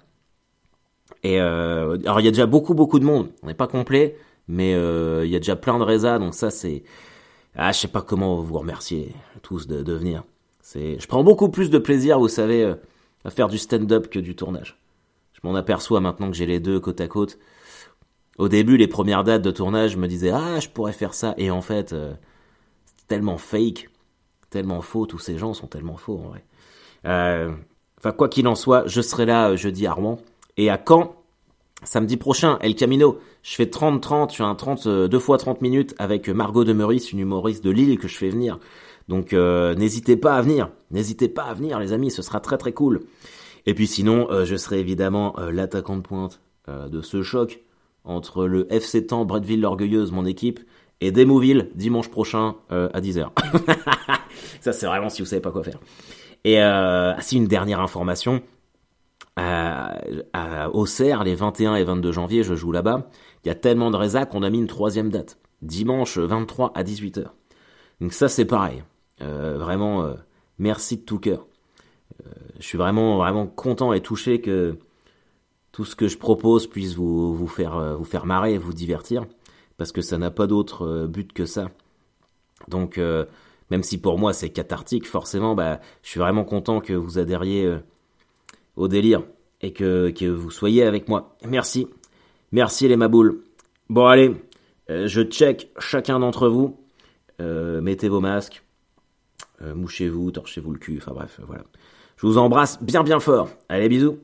Et 1.23 1.41
euh, 1.41 1.99
alors 2.05 2.21
il 2.21 2.25
y 2.25 2.29
a 2.29 2.31
déjà 2.31 2.47
beaucoup 2.47 2.75
beaucoup 2.75 2.99
de 2.99 3.05
monde, 3.05 3.29
on 3.43 3.47
n'est 3.47 3.55
pas 3.55 3.67
complet, 3.67 4.17
mais 4.49 4.73
il 4.73 5.31
y 5.31 5.37
a 5.37 5.39
déjà 5.39 5.57
plein 5.57 5.79
de 5.79 5.85
résas, 5.85 6.19
donc 6.19 6.35
ça 6.35 6.51
c'est, 6.51 6.83
ah 7.57 7.73
je 7.73 7.81
sais 7.81 7.89
pas 7.89 8.03
comment 8.03 8.41
vous 8.41 8.59
remercier 8.59 9.15
tous 9.43 9.67
de, 9.67 9.93
venir. 9.93 10.25
C'est, 10.61 10.99
je 10.99 11.07
prends 11.07 11.23
beaucoup 11.23 11.51
plus 11.51 11.71
de 11.71 11.79
plaisir, 11.79 12.19
vous 12.19 12.29
savez, 12.29 12.75
à 13.25 13.31
faire 13.31 13.49
du 13.49 13.59
stand-up 13.59 14.09
que 14.09 14.19
du 14.19 14.35
tournage. 14.35 14.79
Je 15.33 15.41
m'en 15.43 15.55
aperçois 15.55 16.01
maintenant 16.01 16.31
que 16.31 16.37
j'ai 16.37 16.47
les 16.47 16.61
deux 16.61 16.81
côte 16.81 17.01
à 17.01 17.09
côte. 17.09 17.39
Au 18.39 18.49
début, 18.49 18.77
les 18.77 18.89
premières 18.89 19.25
dates 19.25 19.43
de 19.43 19.51
tournage, 19.51 19.93
je 19.93 19.99
me 19.99 20.09
disais 20.09 20.31
ah 20.31 20.61
je 20.61 20.69
pourrais 20.69 20.93
faire 20.93 21.15
ça, 21.15 21.35
et 21.39 21.51
en 21.51 21.61
fait 21.61 21.95
tellement 23.09 23.39
fake, 23.39 23.89
tellement 24.51 24.81
faux, 24.81 25.07
tous 25.07 25.19
ces 25.19 25.39
gens 25.39 25.55
sont 25.55 25.67
tellement 25.67 25.97
faux 25.97 26.19
en 26.19 26.29
vrai. 26.29 26.45
Euh, 27.07 27.53
enfin, 27.99 28.13
quoi 28.13 28.29
qu'il 28.29 28.47
en 28.49 28.55
soit, 28.55 28.87
je 28.87 29.01
serai 29.01 29.27
là 29.27 29.51
euh, 29.51 29.57
jeudi 29.57 29.87
à 29.87 29.93
Rouen. 29.93 30.19
Et 30.57 30.71
à 30.71 30.83
Caen, 30.87 31.17
samedi 31.83 32.17
prochain, 32.17 32.59
El 32.61 32.75
Camino, 32.75 33.19
je 33.43 33.55
fais 33.55 33.67
30-30, 33.67 34.31
je 34.31 34.37
fais 34.37 34.43
un 34.43 34.55
30, 34.55 34.87
euh, 34.87 35.09
deux 35.09 35.19
fois 35.19 35.39
30 35.39 35.61
minutes 35.63 35.95
avec 35.99 36.29
Margot 36.29 36.65
de 36.65 36.73
une 36.73 37.19
humoriste 37.19 37.65
de 37.65 37.71
Lille 37.71 37.99
que 37.99 38.09
je 38.09 38.17
fais 38.17 38.31
venir. 38.31 38.59
Donc 39.09 39.35
n'hésitez 39.35 40.17
pas 40.17 40.35
à 40.35 40.41
venir, 40.41 40.71
n'hésitez 40.91 41.29
pas 41.29 41.43
à 41.43 41.53
venir 41.53 41.79
les 41.79 41.93
amis, 41.93 42.11
ce 42.11 42.23
sera 42.23 42.41
très 42.41 42.57
très 42.57 42.73
cool. 42.73 43.03
Et 43.67 43.75
puis 43.75 43.87
sinon, 43.87 44.29
je 44.45 44.57
serai 44.57 44.81
évidemment 44.81 45.35
l'attaquant 45.53 45.97
de 45.97 46.01
pointe 46.01 46.41
de 46.67 47.03
ce 47.03 47.23
choc 47.23 47.61
entre 48.05 48.47
le 48.47 48.73
FC 48.73 49.07
Temps 49.07 49.27
Bretteville 49.27 49.61
l'Orgueilleuse, 49.61 50.13
mon 50.13 50.25
équipe, 50.25 50.61
et 51.01 51.11
Demouville 51.11 51.71
dimanche 51.75 52.09
prochain 52.09 52.57
euh, 52.71 52.89
à 52.93 53.01
10h. 53.01 53.29
ça 54.61 54.73
c'est 54.73 54.87
vraiment 54.87 55.09
si 55.09 55.23
vous 55.23 55.27
savez 55.27 55.43
pas 55.43 55.51
quoi 55.51 55.65
faire. 55.65 55.79
Et 56.45 56.63
euh, 56.63 57.13
si 57.21 57.37
une 57.37 57.47
dernière 57.47 57.81
information, 57.81 58.43
à, 59.37 59.99
à 60.33 60.71
Auxerre, 60.71 61.25
les 61.25 61.35
21 61.35 61.75
et 61.77 61.85
22 61.85 62.13
janvier, 62.13 62.43
je 62.43 62.55
joue 62.55 62.73
là-bas. 62.73 63.09
Il 63.45 63.49
y 63.49 63.51
a 63.51 63.55
tellement 63.55 63.91
de 63.91 63.97
résa 63.97 64.27
qu'on 64.27 64.43
a 64.43 64.51
mis 64.51 64.59
une 64.59 64.67
troisième 64.67 65.11
date, 65.11 65.39
dimanche 65.63 66.19
23 66.19 66.73
à 66.75 66.83
18h. 66.83 67.27
Donc 68.01 68.13
ça 68.13 68.29
c'est 68.29 68.45
pareil. 68.45 68.83
Euh, 69.23 69.59
vraiment, 69.59 70.03
euh, 70.03 70.15
merci 70.59 70.97
de 70.97 71.03
tout 71.03 71.19
cœur. 71.19 71.47
Euh, 72.25 72.31
je 72.59 72.65
suis 72.65 72.79
vraiment 72.79 73.19
vraiment 73.19 73.47
content 73.47 73.93
et 73.93 74.01
touché 74.01 74.41
que 74.41 74.79
tout 75.73 75.85
ce 75.85 75.97
que 75.97 76.07
je 76.09 76.19
propose 76.19 76.69
puisse 76.69 76.95
vous, 76.95 77.35
vous 77.35 77.49
faire 77.49 77.97
vous 77.97 78.05
faire 78.05 78.27
marrer, 78.27 78.59
vous 78.59 78.73
divertir 78.73 79.25
parce 79.77 79.93
que 79.93 80.03
ça 80.03 80.19
n'a 80.19 80.31
pas 80.31 80.47
d'autre 80.47 80.87
euh, 80.87 81.07
but 81.07 81.33
que 81.33 81.47
ça. 81.47 81.71
Donc, 82.69 82.99
euh, 82.99 83.27
même 83.71 83.83
si 83.83 84.01
pour 84.01 84.19
moi 84.19 84.33
c'est 84.33 84.51
cathartique, 84.51 85.07
forcément, 85.07 85.55
bah, 85.55 85.81
je 86.03 86.11
suis 86.11 86.21
vraiment 86.21 86.45
content 86.45 86.81
que 86.81 86.93
vous 86.93 87.19
adhériez 87.19 87.65
euh, 87.67 87.79
au 88.77 88.89
délire 88.89 89.23
et 89.61 89.73
que, 89.73 90.31
vous 90.31 90.51
soyez 90.51 90.85
avec 90.85 91.09
moi. 91.09 91.37
Merci. 91.47 91.89
Merci 92.53 92.89
les 92.89 92.97
maboules. 92.97 93.43
Bon, 93.89 94.07
allez, 94.07 94.35
je 94.89 95.23
check 95.23 95.71
chacun 95.79 96.21
d'entre 96.21 96.49
vous. 96.49 96.77
mettez 97.39 98.09
vos 98.09 98.21
masques. 98.21 98.63
mouchez-vous, 99.63 100.31
torchez-vous 100.31 100.73
le 100.73 100.79
cul. 100.79 100.99
Enfin 100.99 101.13
bref, 101.13 101.41
voilà. 101.47 101.65
Je 102.17 102.27
vous 102.27 102.39
embrasse 102.39 102.83
bien 102.83 103.03
bien 103.03 103.21
fort. 103.21 103.49
Allez, 103.69 103.89
bisous. 103.89 104.19